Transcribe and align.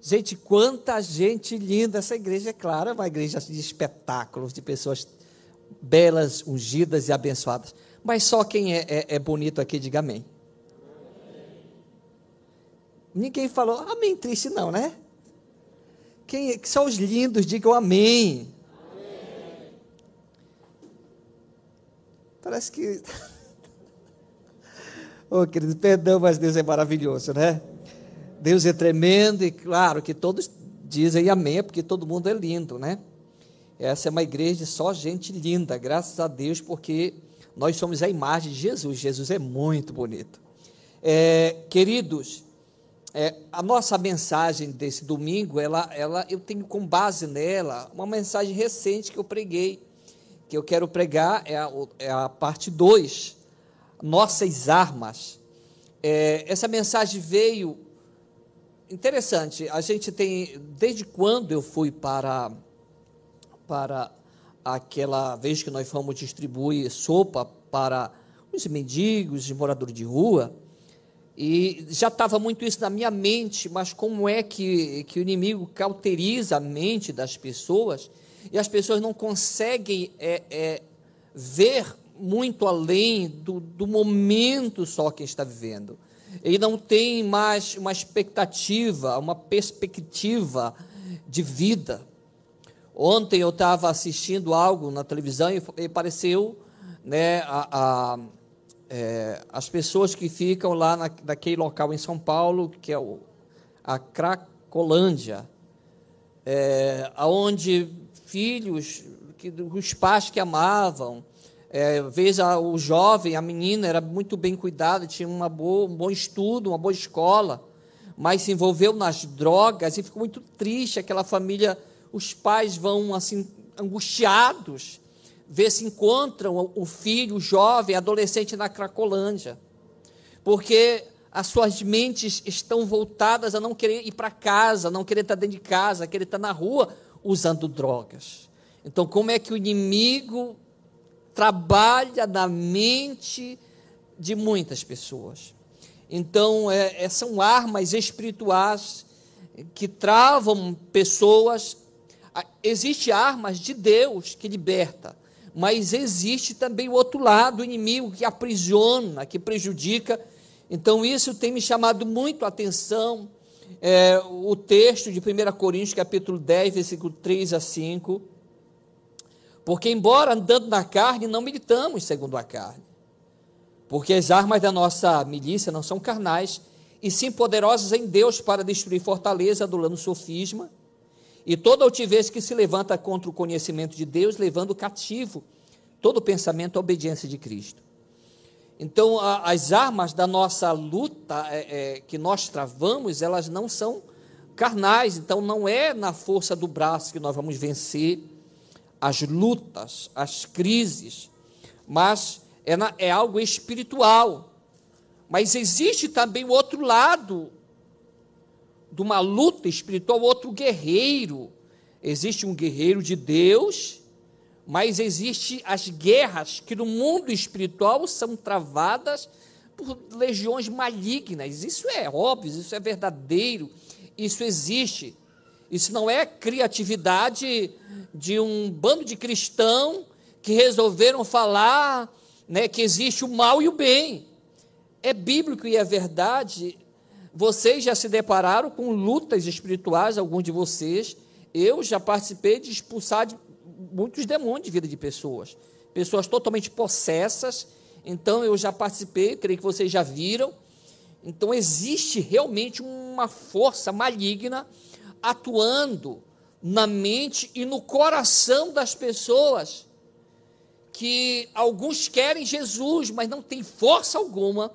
Gente, 0.00 0.36
quanta 0.36 1.00
gente 1.00 1.56
linda 1.58 1.98
essa 1.98 2.14
igreja, 2.14 2.50
é 2.50 2.52
claro, 2.52 2.90
é 2.90 2.92
uma 2.92 3.06
igreja 3.06 3.40
de 3.40 3.58
espetáculos, 3.58 4.52
de 4.52 4.62
pessoas 4.62 5.08
belas, 5.82 6.46
ungidas 6.46 7.08
e 7.08 7.12
abençoadas. 7.12 7.74
Mas 8.04 8.22
só 8.22 8.44
quem 8.44 8.74
é, 8.74 8.86
é, 8.88 9.06
é 9.08 9.18
bonito 9.18 9.60
aqui, 9.60 9.78
diga 9.78 9.98
amém. 9.98 10.24
Ninguém 13.12 13.48
falou 13.48 13.78
amém 13.80 14.16
triste, 14.16 14.48
não, 14.48 14.70
né? 14.70 14.94
Quem 16.26 16.60
são 16.62 16.84
os 16.84 16.94
lindos, 16.94 17.44
digam 17.44 17.74
amém. 17.74 18.54
amém. 18.92 19.72
Parece 22.40 22.70
que. 22.70 23.02
oh, 25.28 25.44
querido, 25.46 25.74
perdão, 25.74 26.20
mas 26.20 26.38
Deus 26.38 26.54
é 26.56 26.62
maravilhoso, 26.62 27.32
né? 27.32 27.60
Deus 28.40 28.64
é 28.64 28.72
tremendo 28.72 29.44
e 29.44 29.50
claro 29.50 30.00
que 30.00 30.14
todos 30.14 30.50
dizem 30.84 31.28
amém, 31.28 31.62
porque 31.62 31.82
todo 31.82 32.06
mundo 32.06 32.28
é 32.28 32.32
lindo, 32.32 32.78
né? 32.78 32.98
Essa 33.78 34.08
é 34.08 34.10
uma 34.10 34.22
igreja 34.22 34.64
de 34.64 34.66
só 34.66 34.92
gente 34.92 35.32
linda, 35.32 35.78
graças 35.78 36.18
a 36.18 36.26
Deus, 36.26 36.60
porque 36.60 37.14
nós 37.56 37.76
somos 37.76 38.02
a 38.02 38.08
imagem 38.08 38.52
de 38.52 38.58
Jesus. 38.58 38.98
Jesus 38.98 39.30
é 39.30 39.38
muito 39.38 39.92
bonito. 39.92 40.40
É, 41.02 41.56
queridos, 41.70 42.42
é, 43.14 43.34
a 43.52 43.62
nossa 43.62 43.96
mensagem 43.96 44.70
desse 44.70 45.04
domingo, 45.04 45.60
ela, 45.60 45.88
ela, 45.94 46.26
eu 46.28 46.40
tenho 46.40 46.64
com 46.64 46.84
base 46.86 47.26
nela 47.26 47.90
uma 47.94 48.06
mensagem 48.06 48.52
recente 48.54 49.12
que 49.12 49.18
eu 49.18 49.24
preguei, 49.24 49.82
que 50.48 50.56
eu 50.56 50.62
quero 50.62 50.88
pregar, 50.88 51.42
é 51.44 51.56
a, 51.56 51.70
é 51.98 52.10
a 52.10 52.28
parte 52.28 52.70
2, 52.70 53.36
Nossas 54.02 54.68
Armas. 54.68 55.38
É, 56.02 56.44
essa 56.46 56.68
mensagem 56.68 57.20
veio 57.20 57.87
interessante, 58.90 59.68
a 59.68 59.80
gente 59.80 60.10
tem, 60.10 60.60
desde 60.78 61.04
quando 61.04 61.52
eu 61.52 61.62
fui 61.62 61.90
para, 61.90 62.50
para 63.66 64.10
aquela 64.64 65.36
vez 65.36 65.62
que 65.62 65.70
nós 65.70 65.88
fomos 65.88 66.14
distribuir 66.14 66.90
sopa 66.90 67.44
para 67.70 68.10
os 68.52 68.66
mendigos, 68.66 69.44
os 69.44 69.52
moradores 69.52 69.94
de 69.94 70.04
rua, 70.04 70.54
e 71.36 71.86
já 71.90 72.08
estava 72.08 72.38
muito 72.38 72.64
isso 72.64 72.80
na 72.80 72.90
minha 72.90 73.10
mente, 73.10 73.68
mas 73.68 73.92
como 73.92 74.28
é 74.28 74.42
que, 74.42 75.04
que 75.04 75.20
o 75.20 75.22
inimigo 75.22 75.70
cauteriza 75.72 76.56
a 76.56 76.60
mente 76.60 77.12
das 77.12 77.36
pessoas 77.36 78.10
e 78.52 78.58
as 78.58 78.66
pessoas 78.66 79.00
não 79.00 79.14
conseguem 79.14 80.10
é, 80.18 80.42
é, 80.50 80.82
ver 81.32 81.94
muito 82.18 82.66
além 82.66 83.28
do, 83.28 83.60
do 83.60 83.86
momento 83.86 84.84
só 84.84 85.12
que 85.12 85.22
está 85.22 85.44
vivendo 85.44 85.96
ele 86.42 86.58
não 86.58 86.78
tem 86.78 87.22
mais 87.22 87.76
uma 87.76 87.92
expectativa, 87.92 89.18
uma 89.18 89.34
perspectiva 89.34 90.74
de 91.26 91.42
vida. 91.42 92.02
Ontem 92.94 93.40
eu 93.40 93.50
estava 93.50 93.88
assistindo 93.88 94.54
algo 94.54 94.90
na 94.90 95.04
televisão 95.04 95.50
e, 95.50 95.62
e 95.76 95.88
pareceu 95.88 96.58
né, 97.04 97.40
a, 97.42 97.68
a, 97.70 98.18
é, 98.90 99.40
as 99.52 99.68
pessoas 99.68 100.14
que 100.14 100.28
ficam 100.28 100.72
lá 100.72 100.96
na, 100.96 101.10
naquele 101.24 101.56
local 101.56 101.92
em 101.92 101.98
São 101.98 102.18
Paulo, 102.18 102.70
que 102.80 102.92
é 102.92 102.98
o, 102.98 103.20
a 103.84 103.98
Cracolândia, 103.98 105.48
é, 106.44 107.10
onde 107.18 107.88
filhos, 108.24 109.04
que, 109.36 109.48
os 109.48 109.94
pais 109.94 110.28
que 110.28 110.40
amavam, 110.40 111.24
é, 111.70 112.00
veja 112.02 112.58
o 112.58 112.78
jovem, 112.78 113.36
a 113.36 113.42
menina 113.42 113.86
era 113.86 114.00
muito 114.00 114.36
bem 114.36 114.56
cuidada, 114.56 115.06
tinha 115.06 115.28
uma 115.28 115.48
boa, 115.48 115.88
um 115.88 115.94
bom 115.94 116.10
estudo, 116.10 116.70
uma 116.70 116.78
boa 116.78 116.92
escola, 116.92 117.62
mas 118.16 118.42
se 118.42 118.52
envolveu 118.52 118.92
nas 118.92 119.24
drogas 119.24 119.98
e 119.98 120.02
ficou 120.02 120.20
muito 120.20 120.40
triste. 120.40 120.98
Aquela 120.98 121.22
família, 121.22 121.78
os 122.12 122.32
pais 122.32 122.76
vão 122.76 123.14
assim 123.14 123.46
angustiados, 123.78 125.00
ver 125.46 125.70
se 125.70 125.84
encontram 125.84 126.72
o 126.74 126.84
filho, 126.84 127.36
o 127.36 127.40
jovem, 127.40 127.94
adolescente 127.94 128.56
na 128.56 128.68
Cracolândia, 128.68 129.58
porque 130.42 131.04
as 131.30 131.46
suas 131.48 131.82
mentes 131.82 132.42
estão 132.46 132.86
voltadas 132.86 133.54
a 133.54 133.60
não 133.60 133.74
querer 133.74 134.06
ir 134.06 134.12
para 134.12 134.30
casa, 134.30 134.90
não 134.90 135.04
querer 135.04 135.20
estar 135.20 135.34
dentro 135.34 135.56
de 135.56 135.62
casa, 135.62 136.06
querer 136.06 136.24
estar 136.24 136.38
na 136.38 136.50
rua 136.50 136.88
usando 137.22 137.68
drogas. 137.68 138.48
Então, 138.84 139.06
como 139.06 139.30
é 139.30 139.38
que 139.38 139.52
o 139.52 139.56
inimigo 139.56 140.56
trabalha 141.38 142.26
na 142.26 142.48
mente 142.48 143.56
de 144.18 144.34
muitas 144.34 144.82
pessoas. 144.82 145.54
Então, 146.10 146.68
é, 146.68 147.04
é, 147.04 147.08
são 147.08 147.40
armas 147.40 147.92
espirituais 147.92 149.06
que 149.72 149.86
travam 149.86 150.74
pessoas. 150.90 151.76
Existem 152.60 153.12
armas 153.12 153.60
de 153.60 153.72
Deus 153.72 154.34
que 154.34 154.48
liberta, 154.48 155.16
mas 155.54 155.92
existe 155.92 156.54
também 156.54 156.88
o 156.88 156.92
outro 156.94 157.22
lado, 157.22 157.60
o 157.60 157.64
inimigo 157.64 158.10
que 158.10 158.24
aprisiona, 158.24 159.24
que 159.24 159.38
prejudica. 159.38 160.20
Então, 160.68 161.04
isso 161.04 161.32
tem 161.36 161.52
me 161.52 161.60
chamado 161.60 162.04
muito 162.04 162.44
a 162.44 162.48
atenção. 162.48 163.30
É, 163.80 164.20
o 164.28 164.56
texto 164.56 165.12
de 165.12 165.20
1 165.20 165.52
Coríntios, 165.52 165.94
capítulo 165.94 166.36
10, 166.36 166.74
versículo 166.74 167.12
3 167.12 167.52
a 167.52 167.60
5 167.60 168.37
porque, 169.68 169.90
embora 169.90 170.32
andando 170.32 170.66
na 170.66 170.82
carne, 170.82 171.26
não 171.26 171.42
militamos 171.42 172.02
segundo 172.04 172.38
a 172.38 172.42
carne. 172.42 172.82
Porque 173.86 174.14
as 174.14 174.30
armas 174.30 174.62
da 174.62 174.72
nossa 174.72 175.22
milícia 175.26 175.70
não 175.70 175.82
são 175.82 176.00
carnais, 176.00 176.62
e 177.02 177.10
sim 177.10 177.30
poderosas 177.30 177.92
em 177.92 178.06
Deus 178.06 178.40
para 178.40 178.64
destruir 178.64 178.98
fortaleza, 178.98 179.64
adulando 179.64 179.94
sofisma, 179.94 180.70
e 181.44 181.54
toda 181.54 181.84
altivez 181.84 182.30
que 182.30 182.40
se 182.40 182.54
levanta 182.54 182.96
contra 182.96 183.28
o 183.28 183.32
conhecimento 183.32 183.94
de 183.94 184.06
Deus, 184.06 184.38
levando 184.38 184.74
cativo 184.74 185.44
todo 186.00 186.22
pensamento 186.22 186.78
à 186.78 186.80
obediência 186.80 187.28
de 187.28 187.36
Cristo. 187.36 187.82
Então, 188.80 189.20
a, 189.20 189.50
as 189.50 189.70
armas 189.70 190.14
da 190.14 190.26
nossa 190.26 190.72
luta 190.72 191.46
é, 191.50 191.96
é, 191.96 192.00
que 192.00 192.16
nós 192.16 192.48
travamos, 192.48 193.20
elas 193.20 193.50
não 193.50 193.68
são 193.68 194.02
carnais, 194.56 195.18
então 195.18 195.42
não 195.42 195.68
é 195.68 195.92
na 195.92 196.14
força 196.14 196.56
do 196.56 196.66
braço 196.66 197.12
que 197.12 197.20
nós 197.20 197.36
vamos 197.36 197.58
vencer 197.58 198.37
as 199.00 199.22
lutas, 199.22 200.10
as 200.14 200.44
crises, 200.44 201.30
mas 201.86 202.42
é, 202.64 202.76
na, 202.76 202.94
é 202.98 203.10
algo 203.10 203.40
espiritual. 203.40 204.52
Mas 205.28 205.54
existe 205.54 206.08
também 206.08 206.44
o 206.44 206.50
outro 206.50 206.80
lado 206.80 207.52
de 208.90 209.02
uma 209.02 209.20
luta 209.20 209.68
espiritual, 209.68 210.20
outro 210.20 210.50
guerreiro. 210.50 211.52
Existe 212.02 212.46
um 212.46 212.54
guerreiro 212.54 213.02
de 213.02 213.14
Deus, 213.14 214.00
mas 214.66 214.98
existe 214.98 215.62
as 215.64 215.88
guerras 215.88 216.60
que 216.60 216.74
no 216.74 216.86
mundo 216.86 217.30
espiritual 217.30 218.06
são 218.06 218.36
travadas 218.36 219.28
por 219.76 219.98
legiões 220.12 220.68
malignas. 220.68 221.62
Isso 221.62 221.88
é 221.88 222.08
óbvio, 222.08 222.60
isso 222.60 222.74
é 222.74 222.80
verdadeiro, 222.80 223.70
isso 224.16 224.42
existe. 224.42 225.16
Isso 225.70 225.92
não 225.92 226.08
é 226.08 226.24
criatividade 226.24 227.70
de 228.14 228.40
um 228.40 228.70
bando 228.70 229.04
de 229.04 229.16
cristão 229.16 230.06
que 230.40 230.52
resolveram 230.52 231.24
falar 231.24 232.12
né, 232.48 232.66
que 232.66 232.80
existe 232.80 233.24
o 233.24 233.28
mal 233.28 233.60
e 233.60 233.68
o 233.68 233.72
bem. 233.72 234.26
É 235.02 235.12
bíblico 235.12 235.66
e 235.66 235.76
é 235.76 235.84
verdade. 235.84 236.78
Vocês 237.34 237.84
já 237.84 237.94
se 237.94 238.08
depararam 238.08 238.70
com 238.70 238.90
lutas 238.90 239.46
espirituais, 239.46 240.16
alguns 240.16 240.42
de 240.42 240.50
vocês. 240.50 241.16
Eu 241.52 241.82
já 241.82 242.00
participei 242.00 242.58
de 242.58 242.70
expulsar 242.70 243.26
de 243.26 243.36
muitos 243.92 244.24
demônios 244.24 244.64
de 244.64 244.70
vida 244.70 244.88
de 244.88 244.96
pessoas. 244.96 245.56
Pessoas 245.92 246.26
totalmente 246.26 246.70
possessas. 246.70 247.68
Então 248.04 248.42
eu 248.42 248.56
já 248.56 248.72
participei, 248.72 249.36
creio 249.36 249.58
que 249.58 249.62
vocês 249.62 249.90
já 249.90 250.02
viram. 250.02 250.52
Então 251.22 251.52
existe 251.52 252.20
realmente 252.20 252.80
uma 252.80 253.28
força 253.28 253.92
maligna 253.92 254.66
atuando 255.22 256.22
na 256.62 256.86
mente 256.86 257.50
e 257.54 257.64
no 257.64 257.80
coração 257.80 258.72
das 258.72 258.94
pessoas 258.94 259.86
que 260.92 261.48
alguns 261.54 262.08
querem 262.08 262.44
Jesus, 262.44 263.10
mas 263.10 263.28
não 263.28 263.40
tem 263.40 263.62
força 263.62 264.18
alguma. 264.18 264.72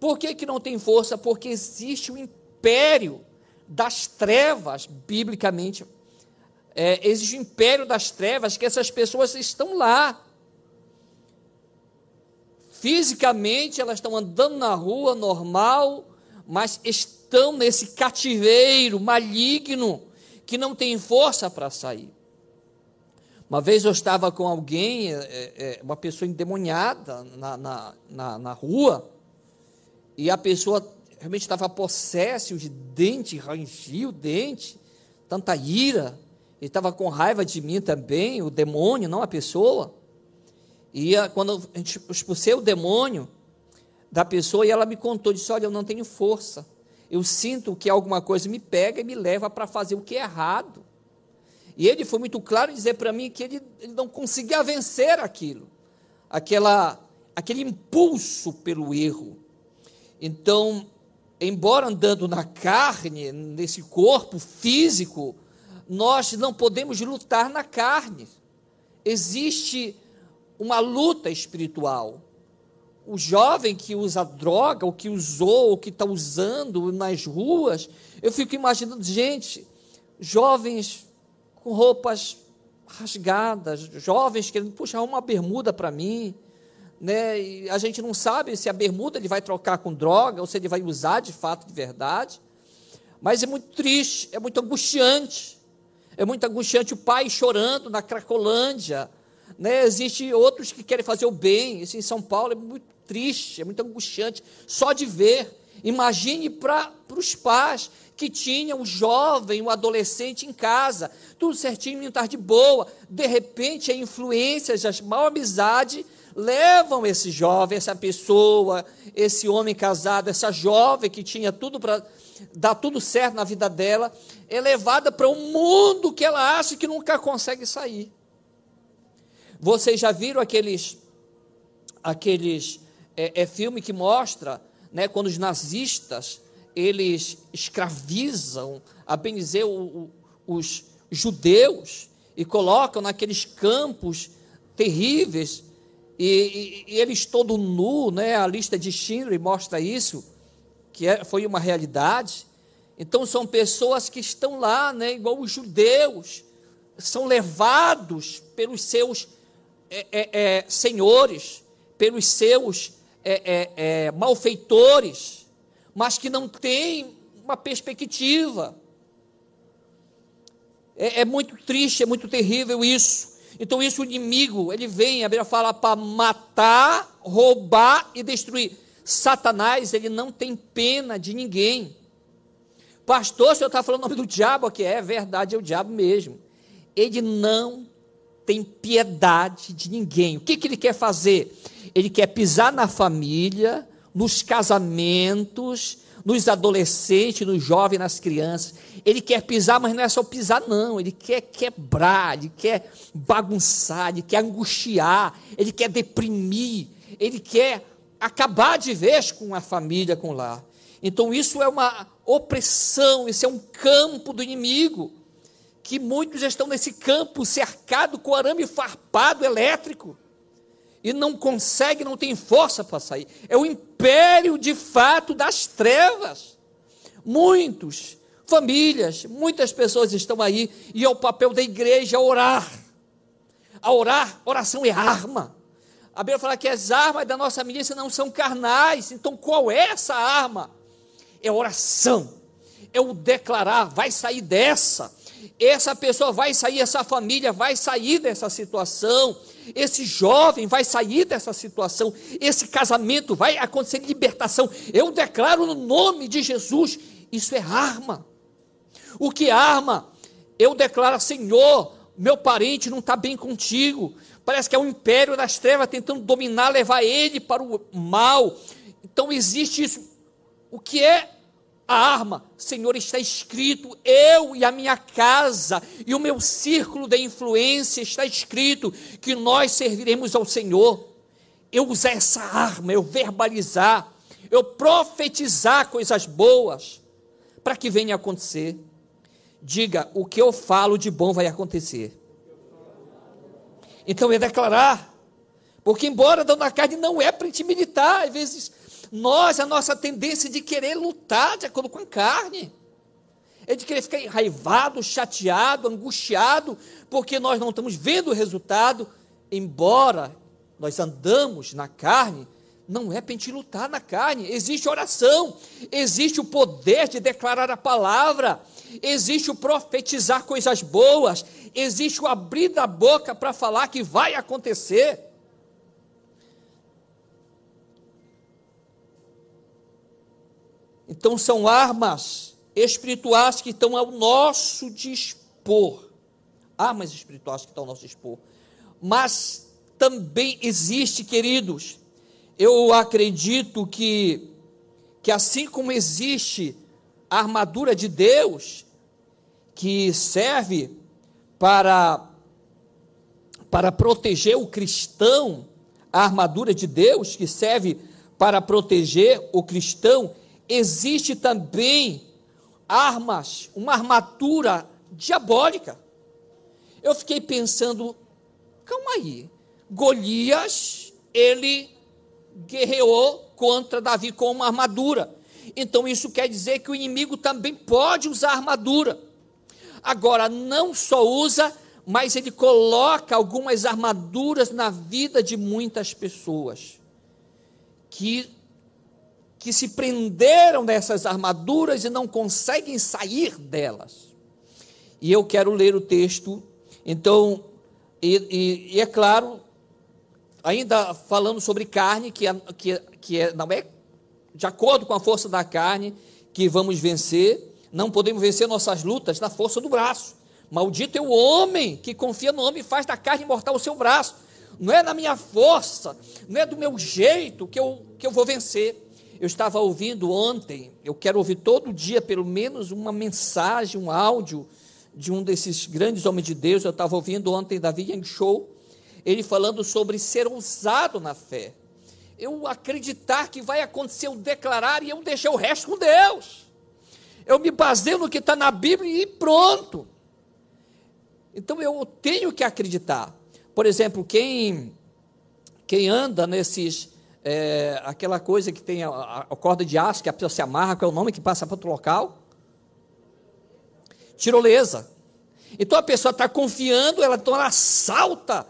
Por 0.00 0.18
que, 0.18 0.34
que 0.34 0.44
não 0.44 0.58
tem 0.58 0.78
força? 0.78 1.16
Porque 1.16 1.48
existe 1.48 2.10
o 2.10 2.18
império 2.18 3.24
das 3.68 4.08
trevas, 4.08 4.86
biblicamente. 4.86 5.84
É, 6.74 7.06
existe 7.08 7.36
o 7.36 7.40
império 7.40 7.86
das 7.86 8.10
trevas, 8.10 8.56
que 8.56 8.66
essas 8.66 8.90
pessoas 8.90 9.34
estão 9.36 9.76
lá. 9.76 10.20
Fisicamente, 12.72 13.80
elas 13.80 13.98
estão 13.98 14.16
andando 14.16 14.56
na 14.56 14.74
rua 14.74 15.14
normal, 15.14 16.04
mas 16.50 16.80
estão 16.82 17.52
nesse 17.52 17.92
cativeiro 17.92 18.98
maligno 18.98 20.02
que 20.44 20.58
não 20.58 20.74
tem 20.74 20.98
força 20.98 21.48
para 21.48 21.70
sair. 21.70 22.10
Uma 23.48 23.60
vez 23.60 23.84
eu 23.84 23.92
estava 23.92 24.32
com 24.32 24.48
alguém, 24.48 25.14
é, 25.14 25.18
é, 25.18 25.80
uma 25.80 25.94
pessoa 25.94 26.28
endemoniada 26.28 27.22
na, 27.22 27.56
na, 27.56 27.94
na, 28.10 28.38
na 28.38 28.52
rua, 28.52 29.08
e 30.16 30.28
a 30.28 30.36
pessoa 30.36 30.84
realmente 31.18 31.42
estava 31.42 31.68
possesso, 31.68 32.54
os 32.54 32.68
dentes, 32.68 33.38
rangia 33.38 34.08
o 34.08 34.12
dente, 34.12 34.76
tanta 35.28 35.54
ira, 35.54 36.18
ele 36.60 36.66
estava 36.66 36.92
com 36.92 37.08
raiva 37.08 37.44
de 37.44 37.60
mim 37.60 37.80
também, 37.80 38.42
o 38.42 38.50
demônio, 38.50 39.08
não 39.08 39.22
a 39.22 39.28
pessoa. 39.28 39.94
E 40.92 41.14
quando 41.32 41.62
a 41.72 41.78
gente 41.78 42.00
expulsei 42.10 42.54
o 42.54 42.60
demônio 42.60 43.28
da 44.10 44.24
pessoa, 44.24 44.66
e 44.66 44.70
ela 44.70 44.84
me 44.84 44.96
contou, 44.96 45.32
disse, 45.32 45.52
olha, 45.52 45.64
eu 45.64 45.70
não 45.70 45.84
tenho 45.84 46.04
força, 46.04 46.66
eu 47.10 47.22
sinto 47.22 47.74
que 47.76 47.88
alguma 47.88 48.20
coisa 48.20 48.48
me 48.48 48.58
pega 48.58 49.00
e 49.00 49.04
me 49.04 49.14
leva 49.14 49.50
para 49.50 49.66
fazer 49.66 49.94
o 49.94 50.00
que 50.00 50.16
é 50.16 50.22
errado. 50.22 50.84
E 51.76 51.88
ele 51.88 52.04
foi 52.04 52.18
muito 52.18 52.40
claro 52.40 52.70
em 52.70 52.74
dizer 52.74 52.94
para 52.94 53.12
mim 53.12 53.30
que 53.30 53.42
ele, 53.42 53.62
ele 53.80 53.92
não 53.92 54.08
conseguia 54.08 54.62
vencer 54.62 55.18
aquilo, 55.18 55.68
aquela, 56.28 57.00
aquele 57.34 57.62
impulso 57.62 58.52
pelo 58.52 58.94
erro. 58.94 59.38
Então, 60.20 60.86
embora 61.40 61.86
andando 61.86 62.28
na 62.28 62.44
carne, 62.44 63.32
nesse 63.32 63.82
corpo 63.82 64.38
físico, 64.38 65.34
nós 65.88 66.32
não 66.34 66.52
podemos 66.52 67.00
lutar 67.00 67.48
na 67.50 67.64
carne. 67.64 68.28
Existe 69.04 69.96
uma 70.58 70.78
luta 70.78 71.30
espiritual. 71.30 72.20
O 73.10 73.18
jovem 73.18 73.74
que 73.74 73.96
usa 73.96 74.22
droga, 74.22 74.86
o 74.86 74.92
que 74.92 75.08
usou, 75.08 75.72
o 75.72 75.76
que 75.76 75.88
está 75.88 76.04
usando 76.04 76.92
nas 76.92 77.26
ruas, 77.26 77.90
eu 78.22 78.30
fico 78.30 78.54
imaginando, 78.54 79.02
gente, 79.02 79.66
jovens 80.20 81.08
com 81.56 81.72
roupas 81.72 82.36
rasgadas, 82.86 83.80
jovens 83.80 84.52
querendo 84.52 84.70
puxar 84.70 85.02
uma 85.02 85.20
bermuda 85.20 85.72
para 85.72 85.90
mim, 85.90 86.32
né? 87.00 87.40
E 87.40 87.68
a 87.68 87.78
gente 87.78 88.00
não 88.00 88.14
sabe 88.14 88.56
se 88.56 88.68
a 88.68 88.72
bermuda 88.72 89.18
ele 89.18 89.26
vai 89.26 89.42
trocar 89.42 89.78
com 89.78 89.92
droga 89.92 90.40
ou 90.40 90.46
se 90.46 90.58
ele 90.58 90.68
vai 90.68 90.80
usar 90.80 91.18
de 91.18 91.32
fato 91.32 91.66
de 91.66 91.72
verdade. 91.72 92.40
Mas 93.20 93.42
é 93.42 93.46
muito 93.46 93.74
triste, 93.74 94.28
é 94.30 94.38
muito 94.38 94.60
angustiante. 94.60 95.58
É 96.16 96.24
muito 96.24 96.44
angustiante 96.44 96.94
o 96.94 96.96
pai 96.96 97.28
chorando 97.28 97.90
na 97.90 98.02
Cracolândia. 98.02 99.10
Né? 99.58 99.82
Existem 99.82 100.32
outros 100.32 100.70
que 100.70 100.84
querem 100.84 101.04
fazer 101.04 101.26
o 101.26 101.32
bem. 101.32 101.80
Isso 101.82 101.96
em 101.96 102.02
São 102.02 102.22
Paulo 102.22 102.52
é 102.52 102.54
muito 102.54 102.84
triste, 103.10 103.60
é 103.60 103.64
muito 103.64 103.82
angustiante 103.82 104.40
só 104.68 104.92
de 104.92 105.04
ver. 105.04 105.50
Imagine 105.82 106.48
para 106.48 106.92
os 107.16 107.34
pais 107.34 107.90
que 108.16 108.30
tinham 108.30 108.82
o 108.82 108.86
jovem, 108.86 109.60
o 109.60 109.68
adolescente 109.68 110.46
em 110.46 110.52
casa, 110.52 111.10
tudo 111.36 111.56
certinho, 111.56 112.06
estar 112.06 112.28
de 112.28 112.36
boa. 112.36 112.86
De 113.08 113.26
repente, 113.26 113.90
a 113.90 113.96
influência, 113.96 114.76
a 114.76 115.04
mal 115.04 115.26
amizade 115.26 116.06
levam 116.36 117.04
esse 117.04 117.32
jovem, 117.32 117.78
essa 117.78 117.96
pessoa, 117.96 118.84
esse 119.16 119.48
homem 119.48 119.74
casado, 119.74 120.28
essa 120.28 120.52
jovem 120.52 121.10
que 121.10 121.24
tinha 121.24 121.50
tudo 121.50 121.80
para 121.80 122.06
dar 122.54 122.76
tudo 122.76 123.00
certo 123.00 123.34
na 123.34 123.42
vida 123.42 123.68
dela, 123.68 124.12
é 124.48 124.60
levada 124.60 125.10
para 125.10 125.28
um 125.28 125.50
mundo 125.50 126.12
que 126.12 126.24
ela 126.24 126.60
acha 126.60 126.76
que 126.76 126.86
nunca 126.86 127.18
consegue 127.18 127.66
sair. 127.66 128.12
Vocês 129.58 129.98
já 129.98 130.12
viram 130.12 130.40
aqueles 130.40 130.96
aqueles 132.02 132.80
é, 133.20 133.42
é 133.42 133.46
filme 133.46 133.82
que 133.82 133.92
mostra, 133.92 134.62
né, 134.92 135.06
quando 135.06 135.26
os 135.26 135.36
nazistas 135.36 136.40
eles 136.74 137.38
escravizam, 137.52 138.80
a 139.06 139.16
bem 139.16 139.34
dizer, 139.34 139.64
o, 139.64 139.70
o, 139.70 140.10
os 140.46 140.84
judeus 141.10 142.08
e 142.36 142.44
colocam 142.44 143.02
naqueles 143.02 143.44
campos 143.44 144.30
terríveis 144.76 145.64
e, 146.18 146.84
e, 146.88 146.94
e, 146.94 147.00
eles 147.00 147.26
todo 147.26 147.58
nu, 147.58 148.10
né? 148.10 148.36
A 148.36 148.46
lista 148.46 148.78
de 148.78 148.92
Schindler 148.92 149.40
mostra 149.40 149.80
isso, 149.80 150.24
que 150.92 151.06
é, 151.06 151.24
foi 151.24 151.46
uma 151.46 151.58
realidade. 151.58 152.46
Então 152.98 153.26
são 153.26 153.46
pessoas 153.46 154.08
que 154.08 154.20
estão 154.20 154.60
lá, 154.60 154.92
né? 154.92 155.14
Igual 155.14 155.40
os 155.40 155.50
judeus, 155.50 156.44
são 156.96 157.26
levados 157.26 158.42
pelos 158.54 158.82
seus 158.82 159.28
é, 159.90 160.06
é, 160.12 160.28
é 160.32 160.64
senhores, 160.68 161.64
pelos 161.98 162.26
seus 162.26 162.99
é, 163.24 163.70
é, 163.76 164.10
malfeitores, 164.12 165.46
mas 165.94 166.18
que 166.18 166.30
não 166.30 166.48
têm 166.48 167.16
uma 167.44 167.56
perspectiva. 167.56 168.76
É, 170.96 171.24
muito 171.24 171.56
triste, 171.56 172.02
é 172.02 172.06
muito 172.06 172.28
terrível 172.28 172.84
isso. 172.84 173.30
Então 173.58 173.82
isso 173.82 174.02
o 174.02 174.04
inimigo, 174.04 174.72
ele 174.72 174.86
vem, 174.86 175.24
a 175.24 175.28
Bíblia 175.28 175.44
fala 175.44 175.72
para 175.74 175.96
matar, 175.96 177.18
roubar 177.20 178.10
e 178.14 178.22
destruir. 178.22 178.72
Satanás, 179.04 179.92
ele 179.92 180.08
não 180.08 180.30
tem 180.30 180.54
pena 180.54 181.18
de 181.18 181.34
ninguém. 181.34 181.96
Pastor, 183.04 183.52
o 183.52 183.54
senhor 183.54 183.66
está 183.66 183.82
falando 183.82 184.02
o 184.02 184.08
nome 184.08 184.14
do 184.14 184.26
diabo 184.26 184.66
aqui? 184.66 184.84
É 184.84 185.02
verdade, 185.02 185.54
é 185.54 185.58
o 185.58 185.62
diabo 185.62 185.92
mesmo. 185.92 186.38
Ele 186.94 187.20
não 187.20 187.86
tem 188.46 188.62
piedade 188.62 189.72
de 189.72 189.90
ninguém. 189.90 190.36
O 190.36 190.40
que, 190.40 190.56
que 190.56 190.68
ele 190.68 190.76
quer 190.76 190.94
fazer? 190.94 191.52
Ele 191.94 192.10
quer 192.10 192.26
pisar 192.28 192.72
na 192.72 192.86
família, 192.86 193.86
nos 194.14 194.42
casamentos, 194.42 195.98
nos 196.24 196.48
adolescentes, 196.48 197.46
nos 197.46 197.62
jovens, 197.62 197.98
nas 197.98 198.18
crianças. 198.18 198.74
Ele 199.04 199.20
quer 199.20 199.42
pisar, 199.42 199.80
mas 199.80 199.94
não 199.94 200.02
é 200.02 200.08
só 200.08 200.22
pisar, 200.22 200.62
não. 200.66 201.00
Ele 201.00 201.12
quer 201.12 201.40
quebrar, 201.40 202.38
ele 202.38 202.52
quer 202.56 202.92
bagunçar, 203.14 204.10
ele 204.10 204.22
quer 204.22 204.42
angustiar, 204.42 205.38
ele 205.56 205.72
quer 205.72 205.88
deprimir, 205.88 206.88
ele 207.18 207.40
quer 207.40 207.84
acabar 208.18 208.76
de 208.76 208.92
vez 208.94 209.32
com 209.32 209.54
a 209.54 209.60
família, 209.60 210.16
com 210.16 210.32
lar. 210.32 210.62
Então 211.02 211.32
isso 211.32 211.62
é 211.62 211.68
uma 211.68 212.06
opressão, 212.26 213.28
isso 213.28 213.46
é 213.46 213.48
um 213.48 213.58
campo 213.58 214.32
do 214.32 214.42
inimigo, 214.42 215.10
que 215.82 215.98
muitos 215.98 216.42
estão 216.42 216.66
nesse 216.66 216.92
campo 216.92 217.44
cercado 217.46 218.18
com 218.18 218.34
arame 218.34 218.66
farpado 218.66 219.44
elétrico 219.44 220.16
e 221.02 221.12
não 221.12 221.36
consegue, 221.36 222.04
não 222.04 222.16
tem 222.16 222.36
força 222.36 222.84
para 222.84 223.00
sair. 223.00 223.26
É 223.48 223.56
o 223.56 223.64
império 223.64 224.58
de 224.58 224.74
fato 224.74 225.34
das 225.34 225.66
trevas. 225.66 226.58
Muitos, 227.24 228.18
famílias, 228.46 229.24
muitas 229.24 229.72
pessoas 229.72 230.12
estão 230.12 230.42
aí 230.42 230.70
e 230.94 231.04
é 231.04 231.08
o 231.08 231.16
papel 231.16 231.52
da 231.52 231.62
igreja 231.62 232.18
orar. 232.18 232.70
A 233.80 233.92
orar, 233.92 234.40
oração 234.44 234.84
é 234.84 234.90
arma. 234.90 235.56
A 236.14 236.22
Bíblia 236.22 236.38
fala 236.38 236.56
que 236.56 236.68
as 236.68 236.90
armas 236.90 237.26
da 237.26 237.36
nossa 237.36 237.64
milícia 237.64 237.94
não 237.94 238.10
são 238.10 238.30
carnais. 238.30 239.10
Então 239.10 239.36
qual 239.36 239.70
é 239.70 239.90
essa 239.90 240.14
arma? 240.14 240.70
É 241.42 241.50
oração. 241.50 242.34
É 242.92 243.00
o 243.00 243.14
declarar, 243.14 243.84
vai 243.84 244.10
sair 244.10 244.42
dessa. 244.42 245.14
Essa 245.58 245.94
pessoa 245.94 246.32
vai 246.32 246.54
sair, 246.54 246.80
essa 246.80 247.04
família 247.04 247.52
vai 247.52 247.76
sair 247.76 248.18
dessa 248.18 248.48
situação 248.48 249.36
esse 249.74 250.04
jovem 250.04 250.66
vai 250.66 250.84
sair 250.84 251.24
dessa 251.24 251.52
situação, 251.52 252.12
esse 252.40 252.68
casamento 252.68 253.34
vai 253.34 253.58
acontecer 253.58 253.98
libertação. 253.98 254.70
Eu 254.92 255.10
declaro 255.10 255.66
no 255.66 255.74
nome 255.74 256.28
de 256.28 256.42
Jesus, 256.42 256.98
isso 257.30 257.54
é 257.54 257.60
arma. 257.60 258.26
O 259.18 259.30
que 259.30 259.48
é 259.48 259.52
arma? 259.52 260.10
Eu 260.58 260.74
declaro, 260.74 261.20
Senhor, 261.20 261.94
meu 262.16 262.36
parente 262.36 262.90
não 262.90 262.98
está 262.98 263.16
bem 263.16 263.36
contigo. 263.36 264.14
Parece 264.44 264.68
que 264.68 264.76
é 264.76 264.78
o 264.78 264.86
império 264.86 265.36
das 265.36 265.58
trevas 265.58 265.88
tentando 265.88 266.20
dominar, 266.20 266.70
levar 266.70 267.02
ele 267.02 267.40
para 267.40 267.62
o 267.62 267.80
mal. 267.92 268.56
Então 269.04 269.32
existe 269.32 269.82
isso. 269.82 270.10
O 270.70 270.78
que 270.78 271.02
é 271.02 271.30
a 271.90 271.96
arma, 271.96 272.44
Senhor, 272.56 272.94
está 272.94 273.18
escrito, 273.18 273.98
eu 274.04 274.54
e 274.54 274.64
a 274.64 274.70
minha 274.70 274.96
casa 274.96 275.82
e 276.06 276.14
o 276.14 276.20
meu 276.20 276.38
círculo 276.38 277.08
de 277.08 277.16
influência 277.16 278.00
está 278.00 278.24
escrito 278.24 278.92
que 279.20 279.34
nós 279.34 279.72
serviremos 279.72 280.36
ao 280.36 280.44
Senhor. 280.44 281.04
Eu 281.72 281.88
usar 281.88 282.10
essa 282.10 282.42
arma, 282.42 282.92
eu 282.92 283.02
verbalizar, 283.02 284.14
eu 284.52 284.62
profetizar 284.62 285.88
coisas 285.88 286.26
boas 286.26 287.02
para 287.64 287.74
que 287.74 287.90
venha 287.90 288.14
acontecer. 288.14 288.78
Diga, 289.60 290.08
o 290.14 290.24
que 290.24 290.40
eu 290.40 290.52
falo 290.52 290.96
de 290.96 291.10
bom 291.10 291.32
vai 291.32 291.48
acontecer. 291.48 292.16
Então 294.06 294.30
é 294.30 294.38
declarar, 294.38 295.12
porque 295.82 296.06
embora 296.06 296.44
dando 296.44 296.62
carne 296.70 296.94
não 296.94 297.20
é 297.20 297.32
para 297.32 297.48
militar, 297.64 298.28
às 298.28 298.32
vezes 298.32 298.70
nós, 299.10 299.58
a 299.58 299.66
nossa 299.66 299.96
tendência 299.96 300.48
de 300.48 300.60
querer 300.60 300.94
lutar 300.94 301.58
de 301.58 301.66
acordo 301.66 301.88
com 301.88 301.98
a 301.98 302.06
carne, 302.06 302.72
é 303.66 303.76
de 303.76 303.84
querer 303.84 304.02
ficar 304.02 304.20
enraivado, 304.20 305.02
chateado, 305.02 305.88
angustiado, 305.88 306.76
porque 307.08 307.38
nós 307.38 307.60
não 307.60 307.70
estamos 307.70 307.94
vendo 307.94 308.30
o 308.30 308.34
resultado, 308.34 309.08
embora 309.50 310.34
nós 310.78 310.98
andamos 310.98 311.72
na 311.74 311.86
carne, 311.86 312.48
não 312.88 313.12
é 313.12 313.20
para 313.20 313.32
a 313.32 313.36
gente 313.36 313.52
lutar 313.52 313.88
na 313.88 314.00
carne, 314.00 314.50
existe 314.50 314.88
oração, 314.88 315.56
existe 315.92 316.40
o 316.40 316.44
poder 316.44 317.08
de 317.08 317.20
declarar 317.20 317.70
a 317.70 317.76
palavra, 317.76 318.60
existe 319.00 319.50
o 319.50 319.54
profetizar 319.54 320.44
coisas 320.44 320.82
boas, 320.82 321.44
existe 321.72 322.20
o 322.20 322.26
abrir 322.26 322.70
da 322.70 322.88
boca 322.88 323.34
para 323.34 323.52
falar 323.52 323.86
que 323.86 324.02
vai 324.02 324.34
acontecer. 324.34 325.29
Então 331.20 331.36
são 331.36 331.68
armas 331.68 332.54
espirituais 332.74 333.60
que 333.60 333.70
estão 333.70 333.94
ao 333.94 334.10
nosso 334.10 334.90
dispor. 334.90 336.08
Armas 336.78 337.12
espirituais 337.12 337.60
que 337.60 337.68
estão 337.68 337.82
ao 337.82 337.88
nosso 337.88 338.00
dispor. 338.00 338.38
Mas 339.02 339.66
também 339.98 340.58
existe, 340.62 341.22
queridos, 341.22 341.98
eu 342.58 342.90
acredito 342.94 343.86
que, 343.86 344.48
que 345.22 345.30
assim 345.30 345.66
como 345.66 345.92
existe 345.92 346.74
a 347.28 347.40
armadura 347.40 347.94
de 347.94 348.08
Deus, 348.08 348.86
que 349.74 350.14
serve 350.14 350.90
para, 351.58 352.30
para 353.70 353.92
proteger 353.92 354.56
o 354.56 354.66
cristão, 354.66 355.68
a 356.10 356.24
armadura 356.24 356.72
de 356.72 356.86
Deus, 356.86 357.36
que 357.36 357.46
serve 357.46 357.98
para 358.38 358.62
proteger 358.62 359.50
o 359.52 359.62
cristão, 359.62 360.34
existe 360.70 361.34
também 361.34 362.22
armas, 362.88 363.68
uma 363.74 363.92
armadura 363.92 364.88
diabólica. 365.10 365.98
Eu 367.02 367.14
fiquei 367.14 367.40
pensando, 367.40 368.14
calma 368.84 369.14
aí, 369.14 369.50
Golias, 369.90 371.12
ele 371.34 371.90
guerreou 372.66 373.50
contra 373.56 374.00
Davi 374.00 374.30
com 374.30 374.52
uma 374.52 374.66
armadura. 374.66 375.34
Então 375.74 376.06
isso 376.06 376.30
quer 376.30 376.48
dizer 376.48 376.78
que 376.78 376.90
o 376.90 376.94
inimigo 376.94 377.36
também 377.36 377.74
pode 377.74 378.28
usar 378.28 378.52
armadura. 378.52 379.18
Agora, 380.02 380.48
não 380.48 380.94
só 380.94 381.26
usa, 381.26 381.76
mas 382.06 382.36
ele 382.36 382.50
coloca 382.50 383.34
algumas 383.34 383.84
armaduras 383.84 384.70
na 384.70 384.88
vida 384.88 385.42
de 385.42 385.56
muitas 385.56 386.14
pessoas 386.14 386.98
que 388.08 388.50
que 389.60 389.74
se 389.74 389.90
prenderam 389.90 390.82
nessas 390.82 391.26
armaduras 391.26 392.02
e 392.02 392.10
não 392.10 392.26
conseguem 392.26 392.98
sair 392.98 393.56
delas. 393.58 394.34
E 395.20 395.30
eu 395.30 395.44
quero 395.44 395.70
ler 395.74 395.94
o 395.94 396.00
texto, 396.00 396.62
então, 397.04 397.62
e, 398.22 398.36
e, 398.50 398.96
e 398.96 399.00
é 399.02 399.04
claro, 399.04 399.60
ainda 400.64 401.12
falando 401.12 401.60
sobre 401.60 401.84
carne, 401.84 402.32
que, 402.32 402.46
é, 402.46 402.54
que, 402.76 402.92
é, 402.92 403.02
que 403.20 403.38
é, 403.38 403.52
não 403.52 403.66
é 403.70 403.86
de 404.54 404.66
acordo 404.66 405.04
com 405.04 405.12
a 405.12 405.20
força 405.20 405.46
da 405.46 405.62
carne 405.62 406.16
que 406.54 406.66
vamos 406.66 406.98
vencer, 406.98 407.76
não 407.92 408.10
podemos 408.10 408.40
vencer 408.40 408.66
nossas 408.66 409.04
lutas 409.04 409.38
na 409.40 409.50
força 409.50 409.78
do 409.78 409.90
braço. 409.90 410.36
Maldito 410.70 411.18
é 411.18 411.20
o 411.20 411.28
homem 411.28 411.98
que 411.98 412.14
confia 412.14 412.50
no 412.50 412.62
homem 412.62 412.80
e 412.80 412.84
faz 412.84 413.04
da 413.04 413.16
carne 413.16 413.44
mortal 413.44 413.74
o 413.74 413.78
seu 413.78 413.94
braço. 413.94 414.36
Não 414.78 414.94
é 414.94 415.02
na 415.02 415.12
minha 415.12 415.36
força, 415.36 416.16
não 416.48 416.58
é 416.58 416.64
do 416.64 416.78
meu 416.78 416.96
jeito 416.96 417.66
que 417.66 417.78
eu, 417.78 418.06
que 418.18 418.26
eu 418.26 418.30
vou 418.30 418.46
vencer. 418.46 419.09
Eu 419.40 419.46
estava 419.46 419.80
ouvindo 419.80 420.30
ontem, 420.30 420.92
eu 421.02 421.14
quero 421.14 421.38
ouvir 421.38 421.54
todo 421.54 421.94
dia 421.94 422.20
pelo 422.20 422.44
menos 422.44 422.90
uma 422.90 423.10
mensagem, 423.10 423.98
um 423.98 424.10
áudio 424.10 424.68
de 425.14 425.32
um 425.32 425.42
desses 425.42 425.86
grandes 425.86 426.26
homens 426.26 426.46
de 426.46 426.54
Deus. 426.54 426.84
Eu 426.84 426.90
estava 426.90 427.16
ouvindo 427.16 427.50
ontem 427.50 427.80
Davi 427.80 428.10
Yang 428.10 428.28
Show, 428.28 428.68
ele 429.24 429.42
falando 429.42 429.82
sobre 429.82 430.18
ser 430.18 430.46
ousado 430.46 431.18
na 431.18 431.32
fé. 431.32 431.72
Eu 432.38 432.66
acreditar 432.66 433.48
que 433.48 433.62
vai 433.62 433.80
acontecer, 433.80 434.26
eu 434.26 434.36
declarar 434.36 435.02
e 435.02 435.08
eu 435.08 435.22
deixar 435.22 435.50
o 435.50 435.56
resto 435.56 435.88
com 435.88 435.98
Deus. 435.98 436.66
Eu 437.46 437.58
me 437.58 437.70
baseio 437.70 438.18
no 438.18 438.28
que 438.28 438.38
está 438.38 438.54
na 438.54 438.70
Bíblia 438.70 439.22
e 439.22 439.26
pronto. 439.26 440.06
Então 441.54 441.80
eu 441.80 442.04
tenho 442.04 442.52
que 442.52 442.62
acreditar. 442.62 443.34
Por 443.74 443.86
exemplo, 443.86 444.22
quem, 444.22 444.92
quem 445.86 446.10
anda 446.10 446.46
nesses 446.46 447.09
é, 447.44 448.00
aquela 448.04 448.38
coisa 448.38 448.70
que 448.70 448.82
tem 448.82 449.02
a, 449.02 449.46
a, 449.50 449.56
corda 449.56 449.84
de 449.84 449.96
aço 449.96 450.22
que 450.22 450.28
a 450.28 450.32
pessoa 450.32 450.50
se 450.50 450.60
amarra, 450.60 450.96
qual 450.96 451.10
é 451.10 451.12
o 451.12 451.14
nome 451.14 451.32
que 451.32 451.40
passa 451.40 451.66
para 451.66 451.74
outro 451.74 451.88
local? 451.88 452.38
Tirolesa. 454.36 455.10
Então 455.78 455.98
a 455.98 456.02
pessoa 456.02 456.30
está 456.30 456.48
confiando, 456.48 457.22
ela, 457.22 457.36
então 457.36 457.54
ela 457.54 457.70
salta 457.70 458.66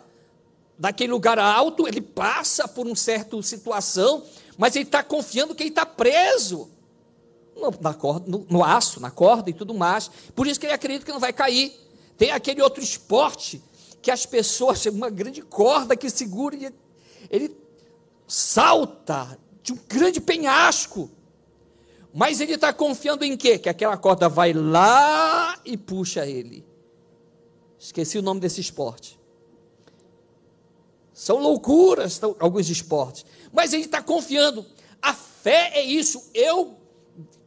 daquele 0.78 1.12
lugar 1.12 1.38
alto, 1.38 1.86
ele 1.86 2.00
passa 2.00 2.68
por 2.68 2.86
uma 2.86 2.96
certa 2.96 3.40
situação, 3.42 4.22
mas 4.56 4.76
ele 4.76 4.84
está 4.84 5.02
confiando 5.02 5.54
que 5.54 5.62
ele 5.62 5.70
está 5.70 5.84
preso 5.84 6.70
no, 7.56 7.72
na 7.80 7.92
corda, 7.92 8.30
no, 8.30 8.46
no 8.48 8.64
aço, 8.64 9.00
na 9.00 9.10
corda 9.10 9.50
e 9.50 9.52
tudo 9.52 9.74
mais. 9.74 10.10
Por 10.34 10.46
isso 10.46 10.58
que 10.58 10.66
ele 10.66 10.72
acredita 10.72 11.04
que 11.04 11.12
não 11.12 11.20
vai 11.20 11.32
cair. 11.32 11.72
Tem 12.16 12.30
aquele 12.30 12.62
outro 12.62 12.82
esporte 12.82 13.62
que 14.00 14.10
as 14.10 14.24
pessoas, 14.24 14.84
uma 14.86 15.10
grande 15.10 15.42
corda 15.42 15.96
que 15.96 16.08
segura 16.08 16.54
e 16.54 16.72
ele 17.30 17.56
salta 18.30 19.37
de 19.60 19.72
um 19.72 19.78
grande 19.88 20.20
penhasco. 20.20 21.10
Mas 22.14 22.40
ele 22.40 22.54
está 22.54 22.72
confiando 22.72 23.25
em 23.25 23.37
quê? 23.37 23.58
Que 23.58 23.68
aquela 23.68 23.96
corda 23.96 24.28
vai 24.28 24.52
lá 24.52 25.58
e 25.64 25.76
puxa 25.76 26.26
ele. 26.26 26.64
Esqueci 27.78 28.18
o 28.18 28.22
nome 28.22 28.40
desse 28.40 28.60
esporte. 28.60 29.18
São 31.12 31.38
loucuras 31.38 32.20
alguns 32.38 32.70
esportes. 32.70 33.26
Mas 33.52 33.72
ele 33.72 33.84
está 33.84 34.02
confiando. 34.02 34.64
A 35.02 35.12
fé 35.12 35.72
é 35.75 35.82
isso. 35.82 36.30
Eu 36.32 36.76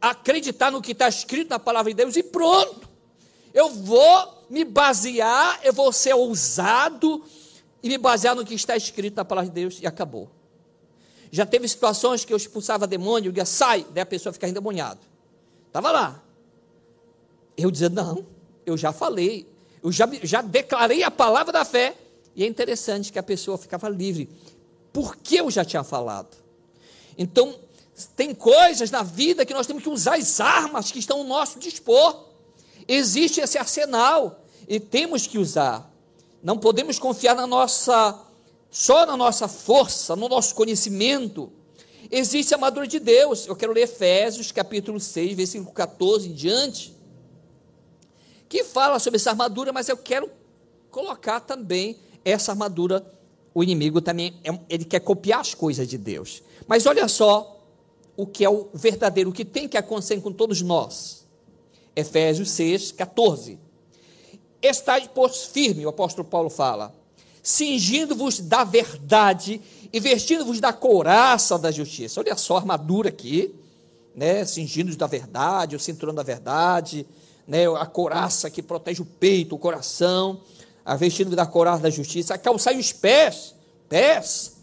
acreditar 0.00 0.70
no 0.70 0.82
que 0.82 0.92
está 0.92 1.08
escrito 1.08 1.50
na 1.50 1.58
palavra 1.58 1.90
de 1.92 1.96
Deus 1.96 2.16
e 2.16 2.22
pronto. 2.22 2.88
Eu 3.52 3.70
vou 3.70 4.46
me 4.50 4.64
basear, 4.64 5.60
eu 5.62 5.72
vou 5.72 5.92
ser 5.92 6.14
ousado 6.14 7.24
e 7.82 7.88
me 7.88 7.96
basear 7.96 8.34
no 8.34 8.44
que 8.44 8.54
está 8.54 8.76
escrito 8.76 9.16
na 9.16 9.24
palavra 9.24 9.48
de 9.48 9.54
Deus 9.54 9.80
e 9.80 9.86
acabou. 9.86 10.30
Já 11.34 11.44
teve 11.44 11.66
situações 11.66 12.24
que 12.24 12.32
eu 12.32 12.36
expulsava 12.36 12.86
demônio, 12.86 13.26
eu 13.26 13.32
dizia, 13.32 13.44
sai, 13.44 13.84
daí 13.90 14.02
a 14.02 14.06
pessoa 14.06 14.32
ficava 14.32 14.52
endemoniada. 14.52 15.00
Estava 15.66 15.90
lá. 15.90 16.22
Eu 17.56 17.72
dizia, 17.72 17.88
não, 17.88 18.24
eu 18.64 18.76
já 18.76 18.92
falei, 18.92 19.44
eu 19.82 19.90
já, 19.90 20.08
já 20.22 20.40
declarei 20.40 21.02
a 21.02 21.10
palavra 21.10 21.52
da 21.52 21.64
fé. 21.64 21.96
E 22.36 22.44
é 22.44 22.46
interessante 22.46 23.12
que 23.12 23.18
a 23.18 23.22
pessoa 23.22 23.58
ficava 23.58 23.88
livre, 23.88 24.30
porque 24.92 25.40
eu 25.40 25.50
já 25.50 25.64
tinha 25.64 25.82
falado. 25.82 26.36
Então, 27.18 27.58
tem 28.14 28.32
coisas 28.32 28.92
na 28.92 29.02
vida 29.02 29.44
que 29.44 29.52
nós 29.52 29.66
temos 29.66 29.82
que 29.82 29.88
usar 29.88 30.14
as 30.14 30.38
armas 30.38 30.92
que 30.92 31.00
estão 31.00 31.18
ao 31.18 31.24
nosso 31.24 31.58
dispor. 31.58 32.26
Existe 32.86 33.40
esse 33.40 33.58
arsenal 33.58 34.40
e 34.68 34.78
temos 34.78 35.26
que 35.26 35.38
usar. 35.38 35.92
Não 36.40 36.56
podemos 36.56 36.96
confiar 36.96 37.34
na 37.34 37.44
nossa 37.44 38.23
só 38.74 39.06
na 39.06 39.16
nossa 39.16 39.46
força, 39.46 40.16
no 40.16 40.28
nosso 40.28 40.52
conhecimento, 40.52 41.52
existe 42.10 42.52
a 42.52 42.56
armadura 42.56 42.88
de 42.88 42.98
Deus. 42.98 43.46
Eu 43.46 43.54
quero 43.54 43.72
ler 43.72 43.82
Efésios, 43.82 44.50
capítulo 44.50 44.98
6, 44.98 45.36
versículo 45.36 45.70
14 45.70 46.28
em 46.28 46.32
diante, 46.32 46.92
que 48.48 48.64
fala 48.64 48.98
sobre 48.98 49.18
essa 49.18 49.30
armadura, 49.30 49.72
mas 49.72 49.88
eu 49.88 49.96
quero 49.96 50.28
colocar 50.90 51.38
também 51.38 52.00
essa 52.24 52.50
armadura. 52.50 53.06
O 53.54 53.62
inimigo 53.62 54.00
também, 54.00 54.40
é 54.42 54.50
ele 54.68 54.84
quer 54.84 54.98
copiar 54.98 55.38
as 55.38 55.54
coisas 55.54 55.86
de 55.86 55.96
Deus. 55.96 56.42
Mas 56.66 56.84
olha 56.84 57.06
só 57.06 57.64
o 58.16 58.26
que 58.26 58.44
é 58.44 58.50
o 58.50 58.70
verdadeiro, 58.74 59.30
o 59.30 59.32
que 59.32 59.44
tem 59.44 59.68
que 59.68 59.76
acontecer 59.76 60.20
com 60.20 60.32
todos 60.32 60.60
nós. 60.62 61.24
Efésios 61.94 62.50
6, 62.50 62.90
14. 62.90 63.56
Está 64.60 65.00
posto 65.02 65.52
firme, 65.52 65.86
o 65.86 65.90
apóstolo 65.90 66.26
Paulo 66.26 66.50
fala 66.50 67.03
cingindo-vos 67.44 68.40
da 68.40 68.64
verdade 68.64 69.60
e 69.92 70.00
vestindo-vos 70.00 70.60
da 70.60 70.72
couraça 70.72 71.58
da 71.58 71.70
justiça. 71.70 72.18
Olha 72.18 72.34
só 72.36 72.56
a 72.56 72.60
armadura 72.60 73.10
aqui, 73.10 73.54
né? 74.16 74.46
Cingindo-vos 74.46 74.96
da 74.96 75.06
verdade, 75.06 75.76
o 75.76 75.78
cinturão 75.78 76.14
da 76.14 76.22
verdade, 76.22 77.06
né? 77.46 77.66
A 77.78 77.84
couraça 77.84 78.48
que 78.48 78.62
protege 78.62 79.02
o 79.02 79.04
peito, 79.04 79.54
o 79.54 79.58
coração, 79.58 80.40
a 80.82 80.96
vestindo 80.96 81.36
da 81.36 81.44
couraça 81.44 81.82
da 81.82 81.90
justiça, 81.90 82.32
a 82.32 82.38
calçar 82.38 82.74
os 82.74 82.92
pés, 82.92 83.54
pés, 83.90 84.54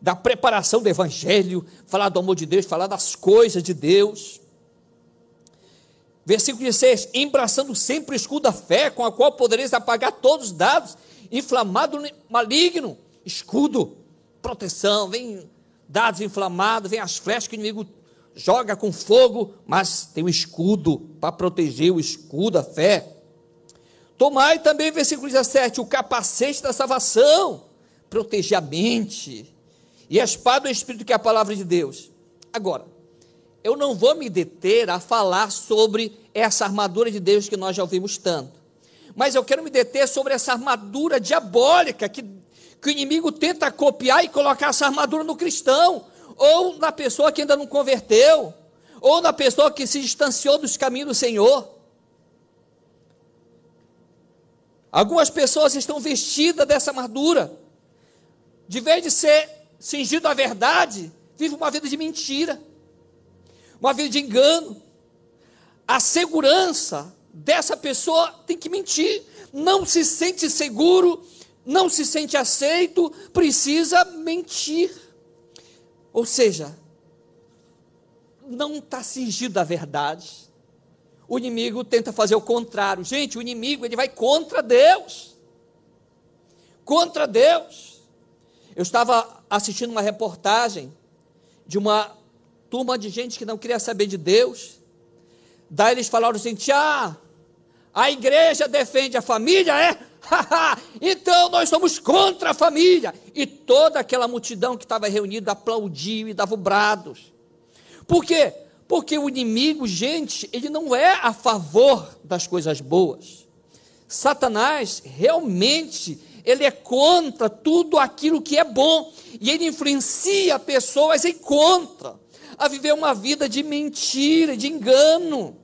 da 0.00 0.14
preparação 0.14 0.82
do 0.82 0.88
evangelho, 0.90 1.64
falar 1.86 2.10
do 2.10 2.18
amor 2.20 2.36
de 2.36 2.44
Deus, 2.44 2.66
falar 2.66 2.86
das 2.86 3.16
coisas 3.16 3.62
de 3.62 3.72
Deus. 3.72 4.42
Versículo 6.26 6.62
16: 6.62 7.08
embraçando 7.14 7.74
sempre 7.74 8.14
o 8.14 8.16
escudo 8.16 8.42
da 8.42 8.52
fé, 8.52 8.90
com 8.90 9.06
a 9.06 9.10
qual 9.10 9.32
podereis 9.32 9.72
apagar 9.72 10.12
todos 10.12 10.48
os 10.48 10.52
dados 10.52 10.98
inflamado 11.30 12.02
maligno, 12.28 12.98
escudo, 13.24 13.96
proteção, 14.40 15.08
vem 15.08 15.48
dados 15.88 16.20
inflamados, 16.20 16.90
vem 16.90 17.00
as 17.00 17.16
flechas 17.16 17.48
que 17.48 17.56
o 17.56 17.58
inimigo 17.58 17.86
joga 18.34 18.76
com 18.76 18.92
fogo, 18.92 19.54
mas 19.66 20.06
tem 20.12 20.24
um 20.24 20.28
escudo 20.28 20.98
para 21.20 21.32
proteger 21.32 21.92
o 21.92 22.00
escudo, 22.00 22.58
a 22.58 22.62
fé. 22.62 23.16
Tomai 24.18 24.58
também, 24.58 24.90
versículo 24.90 25.28
17, 25.28 25.80
o 25.80 25.86
capacete 25.86 26.62
da 26.62 26.72
salvação, 26.72 27.64
proteger 28.08 28.58
a 28.58 28.60
mente, 28.60 29.54
e 30.08 30.20
a 30.20 30.24
espada 30.24 30.68
do 30.68 30.72
Espírito, 30.72 31.04
que 31.04 31.12
é 31.12 31.16
a 31.16 31.18
palavra 31.18 31.54
de 31.56 31.64
Deus. 31.64 32.10
Agora, 32.52 32.86
eu 33.64 33.76
não 33.76 33.94
vou 33.94 34.14
me 34.14 34.30
deter 34.30 34.88
a 34.88 35.00
falar 35.00 35.50
sobre 35.50 36.16
essa 36.32 36.64
armadura 36.64 37.10
de 37.10 37.18
Deus 37.18 37.48
que 37.48 37.56
nós 37.56 37.74
já 37.74 37.82
ouvimos 37.82 38.16
tanto 38.16 38.55
mas 39.16 39.34
eu 39.34 39.42
quero 39.42 39.64
me 39.64 39.70
deter 39.70 40.06
sobre 40.06 40.34
essa 40.34 40.52
armadura 40.52 41.18
diabólica 41.18 42.06
que, 42.06 42.22
que 42.22 42.88
o 42.88 42.90
inimigo 42.90 43.32
tenta 43.32 43.72
copiar 43.72 44.22
e 44.22 44.28
colocar 44.28 44.68
essa 44.68 44.84
armadura 44.84 45.24
no 45.24 45.34
cristão, 45.34 46.04
ou 46.36 46.76
na 46.76 46.92
pessoa 46.92 47.32
que 47.32 47.40
ainda 47.40 47.56
não 47.56 47.66
converteu, 47.66 48.52
ou 49.00 49.22
na 49.22 49.32
pessoa 49.32 49.70
que 49.70 49.86
se 49.86 50.02
distanciou 50.02 50.58
dos 50.58 50.76
caminhos 50.76 51.08
do 51.08 51.14
Senhor. 51.14 51.66
Algumas 54.92 55.30
pessoas 55.30 55.74
estão 55.74 55.98
vestidas 55.98 56.66
dessa 56.66 56.90
armadura, 56.90 57.58
de 58.68 58.80
vez 58.80 59.02
de 59.02 59.10
ser 59.10 59.48
cingido 59.78 60.28
à 60.28 60.34
verdade, 60.34 61.10
vive 61.38 61.54
uma 61.54 61.70
vida 61.70 61.88
de 61.88 61.96
mentira, 61.96 62.60
uma 63.80 63.94
vida 63.94 64.10
de 64.10 64.18
engano. 64.18 64.82
A 65.88 66.00
segurança 66.00 67.14
dessa 67.36 67.76
pessoa 67.76 68.32
tem 68.46 68.56
que 68.56 68.70
mentir, 68.70 69.22
não 69.52 69.84
se 69.84 70.04
sente 70.04 70.48
seguro, 70.48 71.22
não 71.66 71.88
se 71.88 72.06
sente 72.06 72.34
aceito, 72.34 73.10
precisa 73.32 74.04
mentir. 74.04 74.90
Ou 76.14 76.24
seja, 76.24 76.76
não 78.46 78.76
está 78.76 79.02
cingido 79.02 79.60
à 79.60 79.64
verdade. 79.64 80.46
O 81.28 81.38
inimigo 81.38 81.84
tenta 81.84 82.10
fazer 82.10 82.34
o 82.34 82.40
contrário. 82.40 83.04
Gente, 83.04 83.36
o 83.36 83.42
inimigo 83.42 83.84
ele 83.84 83.96
vai 83.96 84.08
contra 84.08 84.62
Deus. 84.62 85.36
Contra 86.86 87.26
Deus. 87.26 88.00
Eu 88.74 88.82
estava 88.82 89.44
assistindo 89.50 89.90
uma 89.90 90.00
reportagem 90.00 90.90
de 91.66 91.76
uma 91.76 92.16
turma 92.70 92.96
de 92.96 93.10
gente 93.10 93.38
que 93.38 93.44
não 93.44 93.58
queria 93.58 93.78
saber 93.78 94.06
de 94.06 94.16
Deus. 94.16 94.80
Daí 95.68 95.92
eles 95.92 96.08
falaram 96.08 96.36
assim: 96.36 96.56
ah, 96.72 97.16
a 97.96 98.10
igreja 98.10 98.68
defende 98.68 99.16
a 99.16 99.22
família, 99.22 99.72
é? 99.72 99.98
então 101.00 101.48
nós 101.48 101.66
somos 101.70 101.98
contra 101.98 102.50
a 102.50 102.54
família. 102.54 103.14
E 103.34 103.46
toda 103.46 103.98
aquela 103.98 104.28
multidão 104.28 104.76
que 104.76 104.84
estava 104.84 105.08
reunida 105.08 105.52
aplaudiu 105.52 106.28
e 106.28 106.34
dava 106.34 106.54
brados. 106.58 107.32
Por 108.06 108.22
quê? 108.22 108.52
Porque 108.86 109.18
o 109.18 109.30
inimigo, 109.30 109.88
gente, 109.88 110.46
ele 110.52 110.68
não 110.68 110.94
é 110.94 111.14
a 111.22 111.32
favor 111.32 112.06
das 112.22 112.46
coisas 112.46 112.82
boas. 112.82 113.48
Satanás 114.06 115.02
realmente 115.02 116.20
ele 116.44 116.64
é 116.64 116.70
contra 116.70 117.48
tudo 117.48 117.98
aquilo 117.98 118.42
que 118.42 118.58
é 118.58 118.64
bom 118.64 119.10
e 119.40 119.50
ele 119.50 119.68
influencia 119.68 120.58
pessoas 120.58 121.24
em 121.24 121.32
contra 121.32 122.14
a 122.58 122.68
viver 122.68 122.92
uma 122.92 123.14
vida 123.14 123.48
de 123.48 123.62
mentira, 123.62 124.54
de 124.54 124.66
engano. 124.66 125.56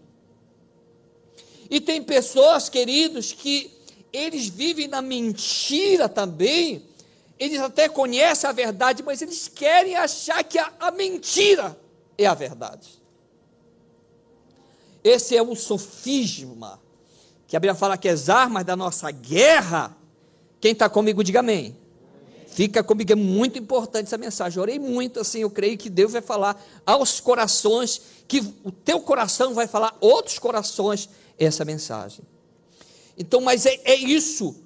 E 1.73 1.81
tem 1.81 2.03
pessoas, 2.03 2.69
queridos, 2.69 3.33
que 3.33 3.73
eles 4.13 4.47
vivem 4.47 4.87
na 4.89 5.01
mentira 5.01 6.07
também. 6.07 6.85
Eles 7.39 7.59
até 7.61 7.89
conhecem 7.89 8.51
a 8.51 8.53
verdade, 8.53 9.03
mas 9.03 9.23
eles 9.23 9.49
querem 9.49 9.97
achar 9.97 10.45
que 10.45 10.59
a, 10.59 10.71
a 10.79 10.91
mentira 10.91 11.75
é 12.19 12.27
a 12.27 12.35
verdade. 12.35 13.01
Esse 15.03 15.35
é 15.35 15.41
o 15.41 15.55
sofisma, 15.55 16.79
que 17.49 17.57
a 17.57 17.59
Bíblia 17.59 17.75
fala 17.75 17.97
que 17.97 18.11
as 18.11 18.29
armas 18.29 18.67
da 18.67 18.77
nossa 18.77 19.11
guerra, 19.11 19.97
quem 20.61 20.73
está 20.73 20.91
comigo, 20.91 21.25
diga 21.25 21.41
amém. 21.41 21.75
Fica 22.49 22.85
comigo, 22.85 23.13
é 23.13 23.17
muito 23.17 23.59
importante 23.59 24.09
essa 24.09 24.19
mensagem. 24.19 24.59
Eu 24.59 24.63
orei 24.63 24.79
muito 24.79 25.21
assim, 25.21 25.39
eu 25.39 25.49
creio 25.49 25.79
que 25.79 25.89
Deus 25.89 26.13
vai 26.13 26.21
falar 26.21 26.63
aos 26.85 27.19
corações, 27.19 28.03
que 28.29 28.41
o 28.63 28.71
teu 28.71 29.01
coração 29.01 29.55
vai 29.55 29.67
falar 29.67 29.97
outros 30.03 30.39
corações 30.39 31.09
essa 31.39 31.65
mensagem. 31.65 32.25
Então, 33.17 33.41
mas 33.41 33.67
é, 33.67 33.81
é 33.85 33.95
isso, 33.95 34.57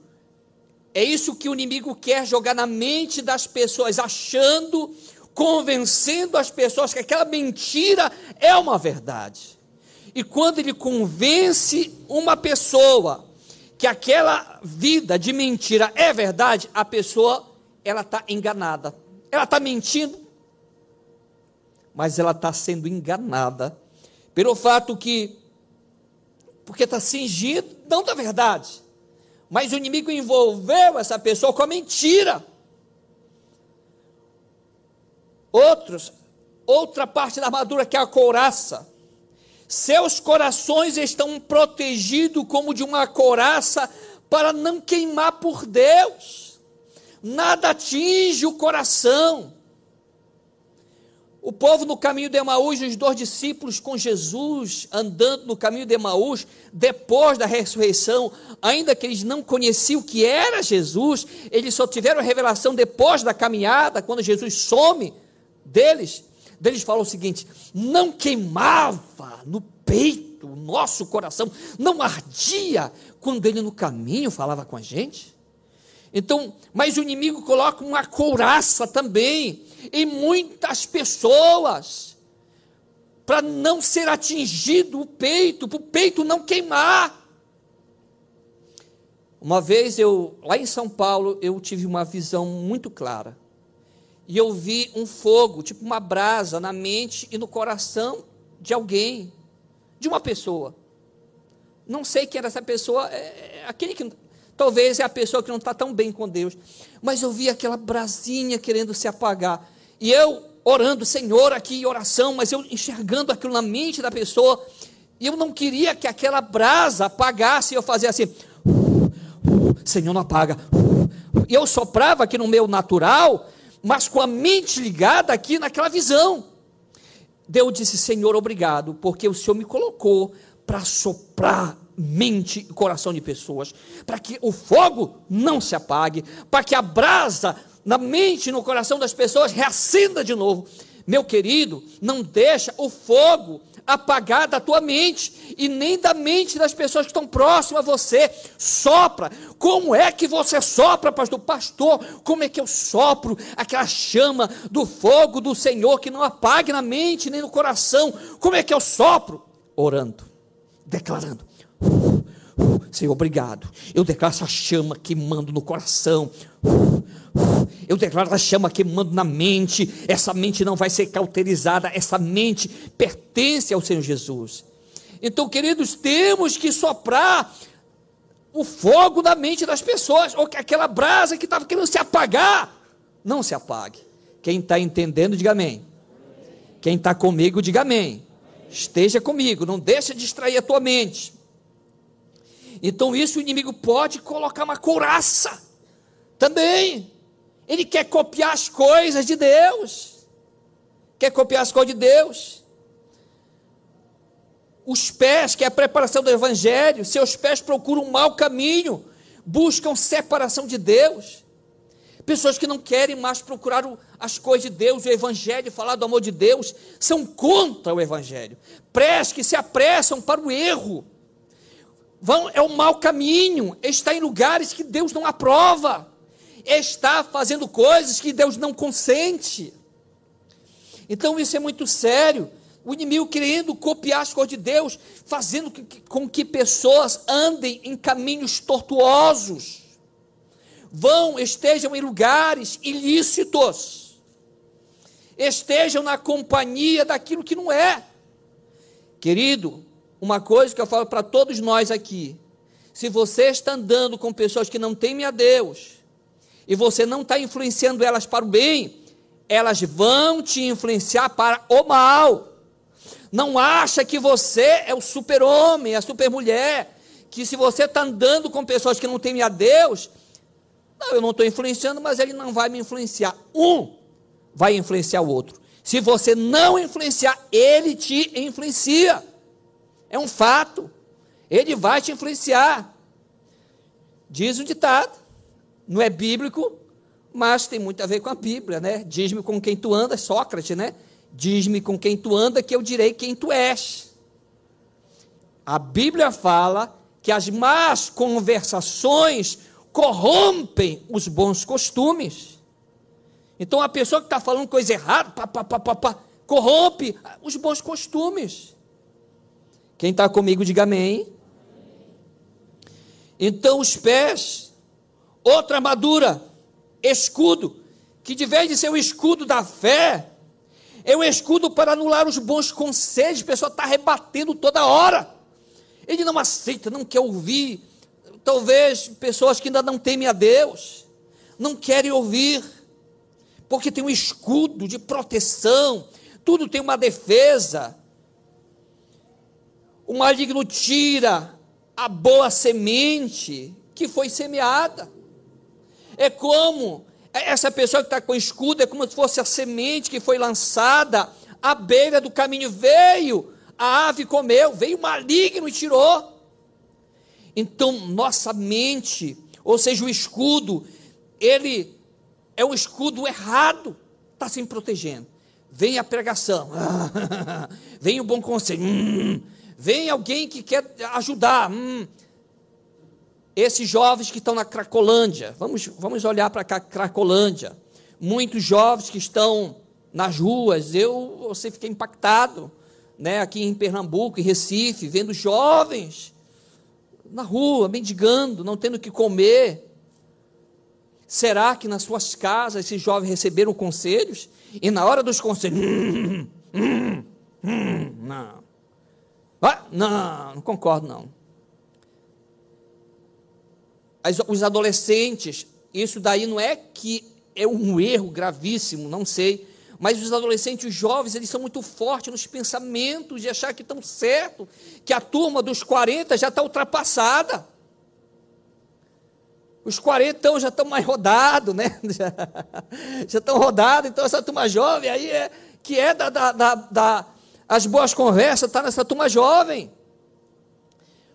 é 0.94 1.02
isso 1.02 1.36
que 1.36 1.48
o 1.48 1.54
inimigo 1.54 1.94
quer 1.94 2.26
jogar 2.26 2.54
na 2.54 2.66
mente 2.66 3.20
das 3.20 3.46
pessoas, 3.46 3.98
achando 3.98 4.94
convencendo 5.34 6.38
as 6.38 6.50
pessoas 6.50 6.94
que 6.94 6.98
aquela 6.98 7.26
mentira 7.26 8.10
é 8.40 8.56
uma 8.56 8.78
verdade. 8.78 9.58
E 10.14 10.24
quando 10.24 10.60
ele 10.60 10.72
convence 10.72 11.92
uma 12.08 12.34
pessoa 12.34 13.26
que 13.76 13.86
aquela 13.86 14.58
vida 14.62 15.18
de 15.18 15.34
mentira 15.34 15.92
é 15.94 16.10
verdade, 16.12 16.70
a 16.72 16.86
pessoa 16.86 17.54
ela 17.84 18.00
está 18.00 18.24
enganada. 18.26 18.94
Ela 19.30 19.44
está 19.44 19.60
mentindo, 19.60 20.18
mas 21.94 22.18
ela 22.18 22.30
está 22.30 22.50
sendo 22.52 22.88
enganada 22.88 23.76
pelo 24.34 24.54
fato 24.54 24.96
que, 24.96 25.38
porque 26.66 26.82
está 26.82 26.98
cingido, 26.98 27.76
não 27.88 28.02
da 28.02 28.12
verdade, 28.12 28.82
mas 29.48 29.72
o 29.72 29.76
inimigo 29.76 30.10
envolveu 30.10 30.98
essa 30.98 31.16
pessoa 31.16 31.52
com 31.52 31.62
a 31.62 31.66
mentira. 31.66 32.44
Outros, 35.52 36.12
outra 36.66 37.06
parte 37.06 37.40
da 37.40 37.46
armadura 37.46 37.86
que 37.86 37.96
é 37.96 38.00
a 38.00 38.06
couraça. 38.06 38.92
Seus 39.68 40.18
corações 40.18 40.96
estão 40.96 41.40
protegidos 41.40 42.44
como 42.48 42.74
de 42.74 42.82
uma 42.82 43.06
couraça 43.06 43.88
para 44.28 44.52
não 44.52 44.80
queimar 44.80 45.32
por 45.38 45.64
Deus. 45.64 46.60
Nada 47.22 47.70
atinge 47.70 48.44
o 48.44 48.54
coração. 48.54 49.55
O 51.46 51.52
povo 51.52 51.84
no 51.84 51.96
caminho 51.96 52.28
de 52.28 52.36
Emaús, 52.36 52.80
os 52.80 52.96
dois 52.96 53.14
discípulos 53.14 53.78
com 53.78 53.96
Jesus 53.96 54.88
andando 54.90 55.46
no 55.46 55.56
caminho 55.56 55.86
de 55.86 55.94
Emaús, 55.94 56.44
depois 56.72 57.38
da 57.38 57.46
ressurreição, 57.46 58.32
ainda 58.60 58.96
que 58.96 59.06
eles 59.06 59.22
não 59.22 59.40
conheciam 59.40 60.00
o 60.00 60.02
que 60.02 60.24
era 60.26 60.60
Jesus, 60.60 61.24
eles 61.52 61.72
só 61.72 61.86
tiveram 61.86 62.18
a 62.18 62.22
revelação 62.24 62.74
depois 62.74 63.22
da 63.22 63.32
caminhada, 63.32 64.02
quando 64.02 64.24
Jesus 64.24 64.54
some 64.54 65.14
deles, 65.64 66.24
deles 66.60 66.82
fala 66.82 67.02
o 67.02 67.04
seguinte: 67.04 67.46
não 67.72 68.10
queimava 68.10 69.40
no 69.46 69.60
peito 69.60 70.48
o 70.48 70.56
nosso 70.56 71.06
coração, 71.06 71.48
não 71.78 72.02
ardia 72.02 72.90
quando 73.20 73.46
ele 73.46 73.62
no 73.62 73.70
caminho 73.70 74.32
falava 74.32 74.64
com 74.64 74.76
a 74.76 74.82
gente. 74.82 75.32
Então, 76.12 76.54
mas 76.74 76.96
o 76.96 77.02
inimigo 77.02 77.42
coloca 77.42 77.84
uma 77.84 78.04
couraça 78.04 78.84
também 78.84 79.64
em 79.92 80.06
muitas 80.06 80.86
pessoas, 80.86 82.16
para 83.24 83.42
não 83.42 83.80
ser 83.82 84.08
atingido 84.08 85.00
o 85.00 85.06
peito, 85.06 85.66
para 85.66 85.76
o 85.76 85.80
peito 85.80 86.24
não 86.24 86.42
queimar. 86.42 87.26
Uma 89.40 89.60
vez 89.60 89.98
eu, 89.98 90.38
lá 90.42 90.56
em 90.56 90.66
São 90.66 90.88
Paulo, 90.88 91.38
eu 91.42 91.60
tive 91.60 91.86
uma 91.86 92.04
visão 92.04 92.46
muito 92.46 92.90
clara 92.90 93.36
e 94.28 94.36
eu 94.36 94.52
vi 94.52 94.90
um 94.94 95.06
fogo, 95.06 95.62
tipo 95.62 95.84
uma 95.84 96.00
brasa, 96.00 96.58
na 96.58 96.72
mente 96.72 97.28
e 97.30 97.38
no 97.38 97.46
coração 97.46 98.24
de 98.60 98.74
alguém, 98.74 99.32
de 100.00 100.08
uma 100.08 100.20
pessoa. 100.20 100.74
Não 101.86 102.04
sei 102.04 102.26
quem 102.26 102.38
era 102.38 102.48
essa 102.48 102.62
pessoa, 102.62 103.08
é, 103.12 103.60
é 103.60 103.64
aquele 103.68 103.94
que 103.94 104.10
talvez 104.56 104.98
é 104.98 105.04
a 105.04 105.08
pessoa 105.08 105.42
que 105.42 105.48
não 105.48 105.58
está 105.58 105.72
tão 105.72 105.92
bem 105.94 106.10
com 106.10 106.28
Deus, 106.28 106.56
mas 107.00 107.22
eu 107.22 107.30
vi 107.30 107.48
aquela 107.48 107.76
brasinha 107.76 108.58
querendo 108.58 108.92
se 108.94 109.06
apagar, 109.06 109.70
e 110.00 110.12
eu 110.12 110.42
orando, 110.64 111.04
Senhor, 111.04 111.52
aqui 111.52 111.80
em 111.80 111.86
oração, 111.86 112.34
mas 112.34 112.50
eu 112.50 112.64
enxergando 112.70 113.32
aquilo 113.32 113.52
na 113.52 113.62
mente 113.62 114.02
da 114.02 114.10
pessoa, 114.10 114.64
e 115.18 115.26
eu 115.26 115.36
não 115.36 115.52
queria 115.52 115.94
que 115.94 116.06
aquela 116.06 116.40
brasa 116.40 117.06
apagasse, 117.06 117.74
eu 117.74 117.82
fazia 117.82 118.10
assim, 118.10 118.28
Senhor, 119.84 120.12
não 120.12 120.20
apaga, 120.20 120.56
e 121.48 121.54
eu 121.54 121.66
soprava 121.66 122.24
aqui 122.24 122.36
no 122.36 122.48
meu 122.48 122.66
natural, 122.66 123.48
mas 123.82 124.08
com 124.08 124.20
a 124.20 124.26
mente 124.26 124.80
ligada 124.80 125.32
aqui 125.32 125.58
naquela 125.58 125.88
visão. 125.88 126.44
Deus 127.48 127.72
disse: 127.72 127.96
Senhor, 127.96 128.34
obrigado, 128.34 128.94
porque 128.94 129.28
o 129.28 129.34
Senhor 129.34 129.54
me 129.54 129.64
colocou 129.64 130.34
para 130.66 130.84
soprar 130.84 131.78
mente 131.96 132.66
e 132.68 132.72
coração 132.72 133.12
de 133.12 133.20
pessoas, 133.20 133.72
para 134.04 134.18
que 134.18 134.38
o 134.42 134.50
fogo 134.52 135.22
não 135.30 135.60
se 135.60 135.74
apague, 135.74 136.24
para 136.50 136.64
que 136.64 136.74
a 136.74 136.82
brasa 136.82 137.56
na 137.86 137.96
mente 137.96 138.48
e 138.48 138.52
no 138.52 138.64
coração 138.64 138.98
das 138.98 139.14
pessoas 139.14 139.52
reacenda 139.52 140.24
de 140.24 140.34
novo. 140.34 140.66
Meu 141.06 141.22
querido, 141.22 141.84
não 142.02 142.20
deixa 142.20 142.74
o 142.76 142.90
fogo 142.90 143.60
apagar 143.86 144.48
da 144.48 144.58
tua 144.58 144.80
mente 144.80 145.54
e 145.56 145.68
nem 145.68 145.96
da 145.96 146.12
mente 146.12 146.58
das 146.58 146.74
pessoas 146.74 147.06
que 147.06 147.10
estão 147.10 147.24
próximas 147.24 147.88
a 147.88 147.90
você. 147.92 148.28
Sopra. 148.58 149.30
Como 149.56 149.94
é 149.94 150.10
que 150.10 150.26
você 150.26 150.60
sopra, 150.60 151.12
pastor? 151.12 151.38
Pastor, 151.38 152.04
como 152.24 152.42
é 152.42 152.48
que 152.48 152.60
eu 152.60 152.66
sopro 152.66 153.38
aquela 153.56 153.86
chama 153.86 154.50
do 154.68 154.84
fogo 154.84 155.40
do 155.40 155.54
Senhor 155.54 156.00
que 156.00 156.10
não 156.10 156.24
apague 156.24 156.72
na 156.72 156.82
mente 156.82 157.30
nem 157.30 157.40
no 157.40 157.48
coração? 157.48 158.12
Como 158.40 158.56
é 158.56 158.64
que 158.64 158.74
eu 158.74 158.80
sopro? 158.80 159.44
Orando, 159.76 160.24
declarando. 160.84 161.46
Senhor, 162.96 163.12
obrigado. 163.12 163.68
Eu 163.94 164.02
declaro 164.04 164.34
essa 164.34 164.46
chama 164.46 164.96
queimando 164.96 165.52
no 165.52 165.60
coração. 165.60 166.30
Eu 167.86 167.96
declaro 167.96 168.28
essa 168.28 168.38
chama 168.38 168.70
queimando 168.70 169.12
na 169.12 169.22
mente. 169.22 169.92
Essa 170.08 170.32
mente 170.32 170.64
não 170.64 170.76
vai 170.76 170.88
ser 170.88 171.06
cauterizada. 171.08 171.90
Essa 171.94 172.16
mente 172.16 172.68
pertence 172.96 173.74
ao 173.74 173.82
Senhor 173.82 174.00
Jesus. 174.00 174.64
Então, 175.20 175.46
queridos, 175.46 175.94
temos 175.94 176.56
que 176.56 176.72
soprar 176.72 177.54
o 178.52 178.64
fogo 178.64 179.20
da 179.20 179.34
mente 179.34 179.66
das 179.66 179.82
pessoas, 179.82 180.34
ou 180.34 180.44
aquela 180.44 180.88
brasa 180.88 181.36
que 181.36 181.44
estava 181.44 181.66
querendo 181.66 181.86
se 181.86 181.98
apagar, 181.98 182.74
não 183.22 183.42
se 183.42 183.54
apague. 183.54 183.98
Quem 184.40 184.60
está 184.60 184.78
entendendo, 184.78 185.36
diga 185.36 185.52
amém. 185.52 185.84
Quem 186.80 186.96
está 186.96 187.14
comigo, 187.14 187.60
diga 187.60 187.82
amém. 187.82 188.22
Esteja 188.70 189.20
comigo, 189.20 189.66
não 189.66 189.78
deixa 189.78 190.14
distrair 190.14 190.56
a 190.56 190.62
tua 190.62 190.80
mente. 190.80 191.35
Então 192.82 193.14
isso 193.14 193.38
o 193.38 193.42
inimigo 193.42 193.72
pode 193.72 194.20
colocar 194.20 194.64
uma 194.64 194.76
couraça 194.76 195.62
também. 196.38 197.12
Ele 197.68 197.84
quer 197.84 198.04
copiar 198.04 198.52
as 198.52 198.68
coisas 198.68 199.26
de 199.26 199.36
Deus. 199.36 200.26
Quer 201.18 201.30
copiar 201.30 201.62
as 201.62 201.72
coisas 201.72 201.94
de 201.94 201.98
Deus. 201.98 202.64
Os 204.84 205.10
pés, 205.10 205.54
que 205.54 205.64
é 205.64 205.66
a 205.66 205.70
preparação 205.70 206.22
do 206.22 206.30
evangelho, 206.30 207.04
seus 207.04 207.34
pés 207.34 207.60
procuram 207.60 208.04
um 208.04 208.10
mau 208.10 208.36
caminho, 208.36 209.04
buscam 209.44 209.96
separação 209.96 210.66
de 210.66 210.78
Deus. 210.78 211.44
Pessoas 212.26 212.58
que 212.58 212.66
não 212.66 212.78
querem 212.78 213.14
mais 213.14 213.40
procurar 213.40 213.84
as 214.18 214.36
coisas 214.36 214.68
de 214.68 214.76
Deus, 214.76 215.04
o 215.04 215.08
Evangelho, 215.08 215.70
falar 215.70 215.94
do 215.94 216.04
amor 216.04 216.20
de 216.20 216.32
Deus, 216.32 216.74
são 216.98 217.24
contra 217.24 217.94
o 217.94 218.00
Evangelho. 218.00 218.58
Pés 218.92 219.32
que 219.32 219.44
se 219.44 219.54
apressam 219.54 220.20
para 220.20 220.40
o 220.40 220.50
erro. 220.50 221.06
Vão, 222.26 222.50
é 222.52 222.60
um 222.60 222.74
mau 222.74 222.96
caminho, 222.96 223.76
está 223.80 224.12
em 224.12 224.18
lugares 224.18 224.72
que 224.72 224.82
Deus 224.82 225.12
não 225.12 225.24
aprova, 225.24 226.12
está 226.64 227.22
fazendo 227.22 227.68
coisas 227.68 228.20
que 228.20 228.32
Deus 228.32 228.56
não 228.56 228.74
consente. 228.74 229.72
Então 231.08 231.38
isso 231.38 231.56
é 231.56 231.60
muito 231.60 231.86
sério. 231.86 232.50
O 232.84 232.92
inimigo 232.92 233.28
querendo 233.28 233.76
copiar 233.76 234.22
as 234.22 234.34
coisas 234.34 234.50
de 234.50 234.56
Deus, 234.56 234.98
fazendo 235.24 235.72
com 236.08 236.28
que 236.28 236.44
pessoas 236.44 237.20
andem 237.28 237.80
em 237.84 237.96
caminhos 237.96 238.58
tortuosos 238.58 239.84
vão, 240.90 241.38
estejam 241.38 241.94
em 241.94 242.00
lugares 242.00 242.80
ilícitos, 242.82 244.18
estejam 245.38 246.02
na 246.02 246.18
companhia 246.18 247.04
daquilo 247.04 247.44
que 247.44 247.54
não 247.54 247.70
é. 247.70 248.02
Querido, 249.20 249.85
uma 250.26 250.40
coisa 250.40 250.74
que 250.74 250.80
eu 250.80 250.86
falo 250.86 251.06
para 251.06 251.22
todos 251.22 251.60
nós 251.60 251.90
aqui: 251.90 252.36
se 252.92 253.08
você 253.08 253.44
está 253.44 253.72
andando 253.74 254.18
com 254.18 254.32
pessoas 254.32 254.68
que 254.68 254.78
não 254.78 254.94
temem 254.94 255.24
a 255.24 255.30
Deus, 255.30 255.92
e 256.66 256.74
você 256.74 257.06
não 257.06 257.22
está 257.22 257.38
influenciando 257.38 258.04
elas 258.04 258.26
para 258.26 258.44
o 258.44 258.48
bem, 258.48 259.02
elas 259.48 259.80
vão 259.82 260.42
te 260.42 260.64
influenciar 260.64 261.30
para 261.30 261.64
o 261.68 261.84
mal. 261.84 262.48
Não 263.30 263.56
acha 263.56 264.04
que 264.04 264.18
você 264.18 264.82
é 264.86 264.94
o 264.94 265.00
super-homem, 265.00 265.94
a 265.94 266.02
super-mulher, 266.02 266.98
que 267.30 267.46
se 267.46 267.54
você 267.54 267.84
está 267.84 268.02
andando 268.02 268.50
com 268.50 268.64
pessoas 268.64 268.98
que 268.98 269.06
não 269.06 269.18
temem 269.18 269.42
a 269.42 269.48
Deus, 269.48 270.10
não, 270.98 271.12
eu 271.12 271.20
não 271.20 271.30
estou 271.30 271.46
influenciando, 271.46 272.00
mas 272.00 272.18
ele 272.18 272.32
não 272.32 272.52
vai 272.52 272.68
me 272.68 272.78
influenciar. 272.78 273.36
Um 273.54 273.94
vai 274.54 274.74
influenciar 274.74 275.20
o 275.20 275.28
outro. 275.28 275.60
Se 275.84 276.00
você 276.00 276.34
não 276.34 276.76
influenciar, 276.76 277.38
ele 277.52 277.94
te 277.94 278.32
influencia. 278.40 279.22
É 280.08 280.18
um 280.18 280.28
fato. 280.28 280.90
Ele 281.50 281.74
vai 281.74 282.00
te 282.00 282.12
influenciar. 282.12 282.94
Diz 284.28 284.58
o 284.58 284.64
ditado. 284.64 285.16
Não 285.86 286.02
é 286.02 286.10
bíblico, 286.10 286.72
mas 287.32 287.66
tem 287.66 287.78
muito 287.78 288.02
a 288.02 288.06
ver 288.06 288.20
com 288.20 288.28
a 288.28 288.34
Bíblia, 288.34 288.80
né? 288.80 289.04
Diz-me 289.04 289.42
com 289.42 289.60
quem 289.60 289.76
tu 289.76 289.94
andas, 289.94 290.22
Sócrates, 290.22 290.76
né? 290.76 290.94
Diz-me 291.32 291.80
com 291.80 291.98
quem 291.98 292.16
tu 292.16 292.36
anda, 292.36 292.62
que 292.62 292.74
eu 292.74 292.82
direi 292.82 293.12
quem 293.12 293.34
tu 293.34 293.52
és. 293.52 294.14
A 295.64 295.78
Bíblia 295.78 296.30
fala 296.30 296.96
que 297.22 297.32
as 297.32 297.48
más 297.48 298.08
conversações 298.08 299.58
corrompem 299.92 301.02
os 301.08 301.26
bons 301.26 301.64
costumes. 301.64 302.58
Então 303.58 303.80
a 303.80 303.88
pessoa 303.88 304.20
que 304.20 304.26
está 304.26 304.38
falando 304.38 304.68
coisa 304.68 304.92
errada, 304.92 305.30
pá, 305.30 305.46
pá, 305.46 305.64
pá, 305.64 305.80
pá, 305.80 305.94
pá, 305.94 306.18
corrompe 306.46 307.18
os 307.42 307.56
bons 307.56 307.80
costumes. 307.80 308.75
Quem 309.98 310.10
está 310.10 310.28
comigo, 310.28 310.64
diga 310.64 310.82
amém. 310.82 311.26
Então 313.38 313.80
os 313.80 313.96
pés, 313.96 314.72
outra 315.44 315.76
armadura, 315.76 316.42
escudo, 317.02 317.76
que 318.22 318.34
de 318.34 318.46
vez 318.46 318.68
de 318.68 318.76
ser 318.76 318.90
o 318.90 318.96
escudo 318.96 319.44
da 319.44 319.62
fé, 319.64 320.30
é 321.04 321.16
o 321.16 321.22
escudo 321.22 321.70
para 321.70 321.92
anular 321.92 322.26
os 322.26 322.38
bons 322.38 322.72
conselhos, 322.72 323.42
a 323.42 323.46
pessoa 323.46 323.68
está 323.70 323.84
rebatendo 323.84 324.54
toda 324.54 324.86
hora. 324.86 325.30
Ele 326.06 326.24
não 326.24 326.38
aceita, 326.38 326.90
não 326.90 327.04
quer 327.04 327.20
ouvir, 327.20 327.80
Talvez 328.46 329.08
pessoas 329.08 329.58
que 329.58 329.66
ainda 329.66 329.82
não 329.82 329.98
temem 329.98 330.28
a 330.28 330.32
Deus, 330.32 331.04
não 331.58 331.74
querem 331.74 332.12
ouvir, 332.12 332.62
porque 333.68 333.90
tem 333.90 334.04
um 334.04 334.08
escudo 334.08 334.86
de 334.86 335.00
proteção, 335.00 336.06
tudo 336.44 336.68
tem 336.68 336.80
uma 336.80 336.96
defesa. 336.96 337.98
O 340.06 340.14
maligno 340.14 340.64
tira 340.64 341.54
a 341.96 342.08
boa 342.08 342.50
semente 342.50 343.74
que 343.94 344.06
foi 344.06 344.28
semeada. 344.28 345.10
É 346.16 346.30
como 346.30 347.04
essa 347.32 347.70
pessoa 347.70 348.02
que 348.02 348.06
está 348.06 348.20
com 348.20 348.34
escudo, 348.34 348.82
é 348.82 348.86
como 348.86 349.06
se 349.06 349.14
fosse 349.14 349.40
a 349.40 349.44
semente 349.44 350.10
que 350.10 350.20
foi 350.20 350.38
lançada 350.38 351.28
à 351.60 351.74
beira 351.74 352.20
do 352.20 352.30
caminho. 352.30 352.70
Veio, 352.70 353.52
a 353.76 354.08
ave 354.08 354.24
comeu, 354.24 354.74
veio 354.74 354.96
o 354.96 355.02
maligno 355.02 355.68
e 355.68 355.72
tirou. 355.72 356.36
Então, 357.54 357.92
nossa 358.08 358.52
mente, 358.52 359.36
ou 359.64 359.78
seja, 359.78 360.04
o 360.04 360.08
escudo, 360.08 360.86
ele 361.40 361.94
é 362.56 362.64
um 362.64 362.74
escudo 362.74 363.26
errado, 363.26 363.96
está 364.34 364.48
se 364.48 364.62
protegendo. 364.64 365.26
Vem 365.72 365.98
a 365.98 366.04
pregação, 366.04 366.70
vem 368.00 368.20
o 368.20 368.24
bom 368.24 368.40
conselho, 368.40 368.82
hum, 368.82 369.42
vem 369.76 370.08
alguém 370.08 370.48
que 370.48 370.62
quer 370.62 370.84
ajudar. 371.14 371.70
Hum. 371.70 372.06
Esses 373.54 373.88
jovens 373.88 374.30
que 374.30 374.38
estão 374.38 374.54
na 374.54 374.64
Cracolândia, 374.64 375.54
vamos, 375.58 375.86
vamos 375.98 376.24
olhar 376.24 376.50
para 376.50 376.62
a 376.62 376.80
Cracolândia. 376.80 377.76
Muitos 378.20 378.62
jovens 378.62 379.08
que 379.08 379.18
estão 379.18 379.76
nas 380.12 380.38
ruas, 380.38 380.94
eu 380.94 381.36
você 381.48 381.70
fiquei 381.70 381.90
impactado, 381.90 382.70
né, 383.18 383.40
aqui 383.40 383.62
em 383.62 383.74
Pernambuco, 383.74 384.40
em 384.40 384.42
Recife, 384.42 385.08
vendo 385.08 385.32
jovens 385.32 386.34
na 387.30 387.42
rua, 387.42 387.88
mendigando, 387.88 388.62
não 388.62 388.76
tendo 388.76 388.96
o 388.96 389.00
que 389.00 389.10
comer. 389.10 389.84
Será 391.26 391.74
que 391.74 391.88
nas 391.88 392.02
suas 392.02 392.34
casas 392.34 392.84
esses 392.84 393.00
jovens 393.00 393.28
receberam 393.28 393.74
conselhos? 393.74 394.48
E 394.80 394.90
na 394.90 395.04
hora 395.04 395.22
dos 395.22 395.40
conselhos, 395.40 395.78
hum, 395.80 396.46
hum, 396.72 397.24
hum, 397.64 398.14
não. 398.20 398.65
Ah, 399.66 399.84
não, 399.90 400.54
não 400.56 400.62
concordo 400.62 401.08
não. 401.08 401.28
As, 404.22 404.38
os 404.46 404.62
adolescentes, 404.62 405.66
isso 405.92 406.20
daí 406.20 406.46
não 406.46 406.60
é 406.60 406.76
que 406.76 407.24
é 407.54 407.66
um 407.66 407.98
erro 407.98 408.30
gravíssimo, 408.30 409.08
não 409.08 409.24
sei, 409.24 409.66
mas 409.98 410.22
os 410.22 410.32
adolescentes, 410.32 410.88
os 410.88 410.94
jovens, 410.94 411.34
eles 411.34 411.48
são 411.48 411.60
muito 411.60 411.80
fortes 411.80 412.30
nos 412.30 412.46
pensamentos 412.46 413.40
de 413.40 413.48
achar 413.48 413.72
que 413.72 413.82
estão 413.82 414.02
certo, 414.02 414.68
que 415.04 415.12
a 415.12 415.20
turma 415.20 415.62
dos 415.62 415.82
40 415.82 416.36
já 416.36 416.48
está 416.48 416.62
ultrapassada. 416.62 417.66
Os 419.84 419.98
40 419.98 420.60
já 420.60 420.68
estão 420.68 420.84
mais 420.84 421.04
rodados, 421.04 421.74
né? 421.74 422.00
Já, 423.28 423.38
estão 423.38 423.56
rodados, 423.56 424.10
então 424.10 424.24
essa 424.24 424.42
turma 424.42 424.68
jovem 424.68 425.08
aí 425.08 425.30
é 425.30 425.48
que 425.80 425.98
é 425.98 426.12
da, 426.12 426.28
da, 426.28 426.50
da, 426.50 426.74
da 426.74 427.26
as 427.68 427.86
boas 427.86 428.14
conversas, 428.14 428.68
está 428.68 428.82
nessa 428.82 429.04
turma 429.04 429.28
jovem. 429.28 429.90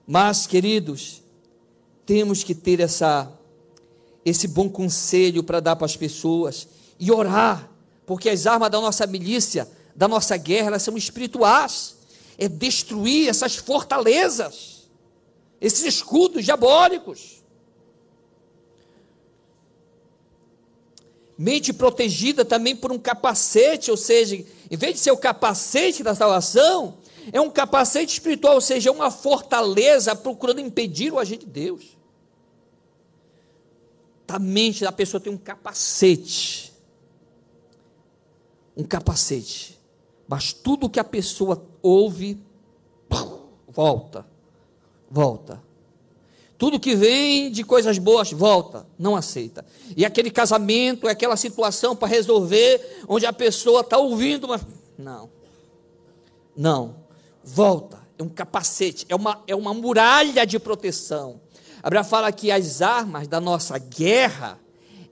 Mas, 0.07 0.47
queridos, 0.47 1.21
temos 2.05 2.43
que 2.43 2.55
ter 2.55 2.79
essa, 2.79 3.31
esse 4.25 4.47
bom 4.47 4.69
conselho 4.69 5.43
para 5.43 5.59
dar 5.59 5.75
para 5.75 5.85
as 5.85 5.95
pessoas 5.95 6.67
e 6.99 7.11
orar 7.11 7.71
porque 8.11 8.29
as 8.29 8.45
armas 8.45 8.69
da 8.69 8.81
nossa 8.81 9.07
milícia, 9.07 9.69
da 9.95 10.05
nossa 10.05 10.35
guerra, 10.35 10.67
elas 10.67 10.81
são 10.81 10.97
espirituais. 10.97 11.95
É 12.37 12.49
destruir 12.49 13.29
essas 13.29 13.55
fortalezas, 13.55 14.89
esses 15.61 15.85
escudos 15.85 16.43
diabólicos. 16.43 17.40
Mente 21.41 21.73
protegida 21.73 22.45
também 22.45 22.75
por 22.75 22.91
um 22.91 22.99
capacete, 22.99 23.89
ou 23.89 23.97
seja, 23.97 24.35
em 24.35 24.77
vez 24.77 24.95
de 24.95 24.99
ser 24.99 25.11
o 25.11 25.17
capacete 25.17 26.03
da 26.03 26.13
salvação, 26.13 26.97
é 27.31 27.41
um 27.41 27.49
capacete 27.49 28.13
espiritual, 28.13 28.55
ou 28.55 28.61
seja, 28.61 28.89
é 28.89 28.91
uma 28.91 29.09
fortaleza 29.09 30.15
procurando 30.15 30.59
impedir 30.59 31.11
o 31.11 31.19
agir 31.19 31.37
de 31.37 31.45
Deus. 31.45 31.97
A 34.27 34.39
mente 34.39 34.83
da 34.83 34.91
pessoa 34.91 35.19
tem 35.19 35.33
um 35.33 35.37
capacete 35.37 36.71
um 38.75 38.83
capacete. 38.83 39.79
Mas 40.27 40.53
tudo 40.53 40.89
que 40.89 40.99
a 40.99 41.03
pessoa 41.03 41.63
ouve, 41.81 42.41
volta, 43.67 44.25
volta. 45.09 45.61
Tudo 46.61 46.79
que 46.79 46.95
vem 46.95 47.49
de 47.49 47.63
coisas 47.63 47.97
boas, 47.97 48.31
volta, 48.31 48.85
não 48.95 49.15
aceita. 49.15 49.65
E 49.97 50.05
aquele 50.05 50.29
casamento 50.29 51.07
é 51.07 51.11
aquela 51.11 51.35
situação 51.35 51.95
para 51.95 52.07
resolver, 52.07 52.99
onde 53.07 53.25
a 53.25 53.33
pessoa 53.33 53.81
está 53.81 53.97
ouvindo, 53.97 54.47
mas 54.47 54.61
não, 54.95 55.27
não. 56.55 56.97
volta, 57.43 57.97
é 58.15 58.21
um 58.21 58.29
capacete, 58.29 59.07
é 59.09 59.15
uma, 59.15 59.41
é 59.47 59.55
uma 59.55 59.73
muralha 59.73 60.45
de 60.45 60.59
proteção. 60.59 61.41
A 61.81 61.89
Bíblia 61.89 62.03
fala 62.03 62.31
que 62.31 62.51
as 62.51 62.79
armas 62.83 63.27
da 63.27 63.41
nossa 63.41 63.79
guerra, 63.79 64.59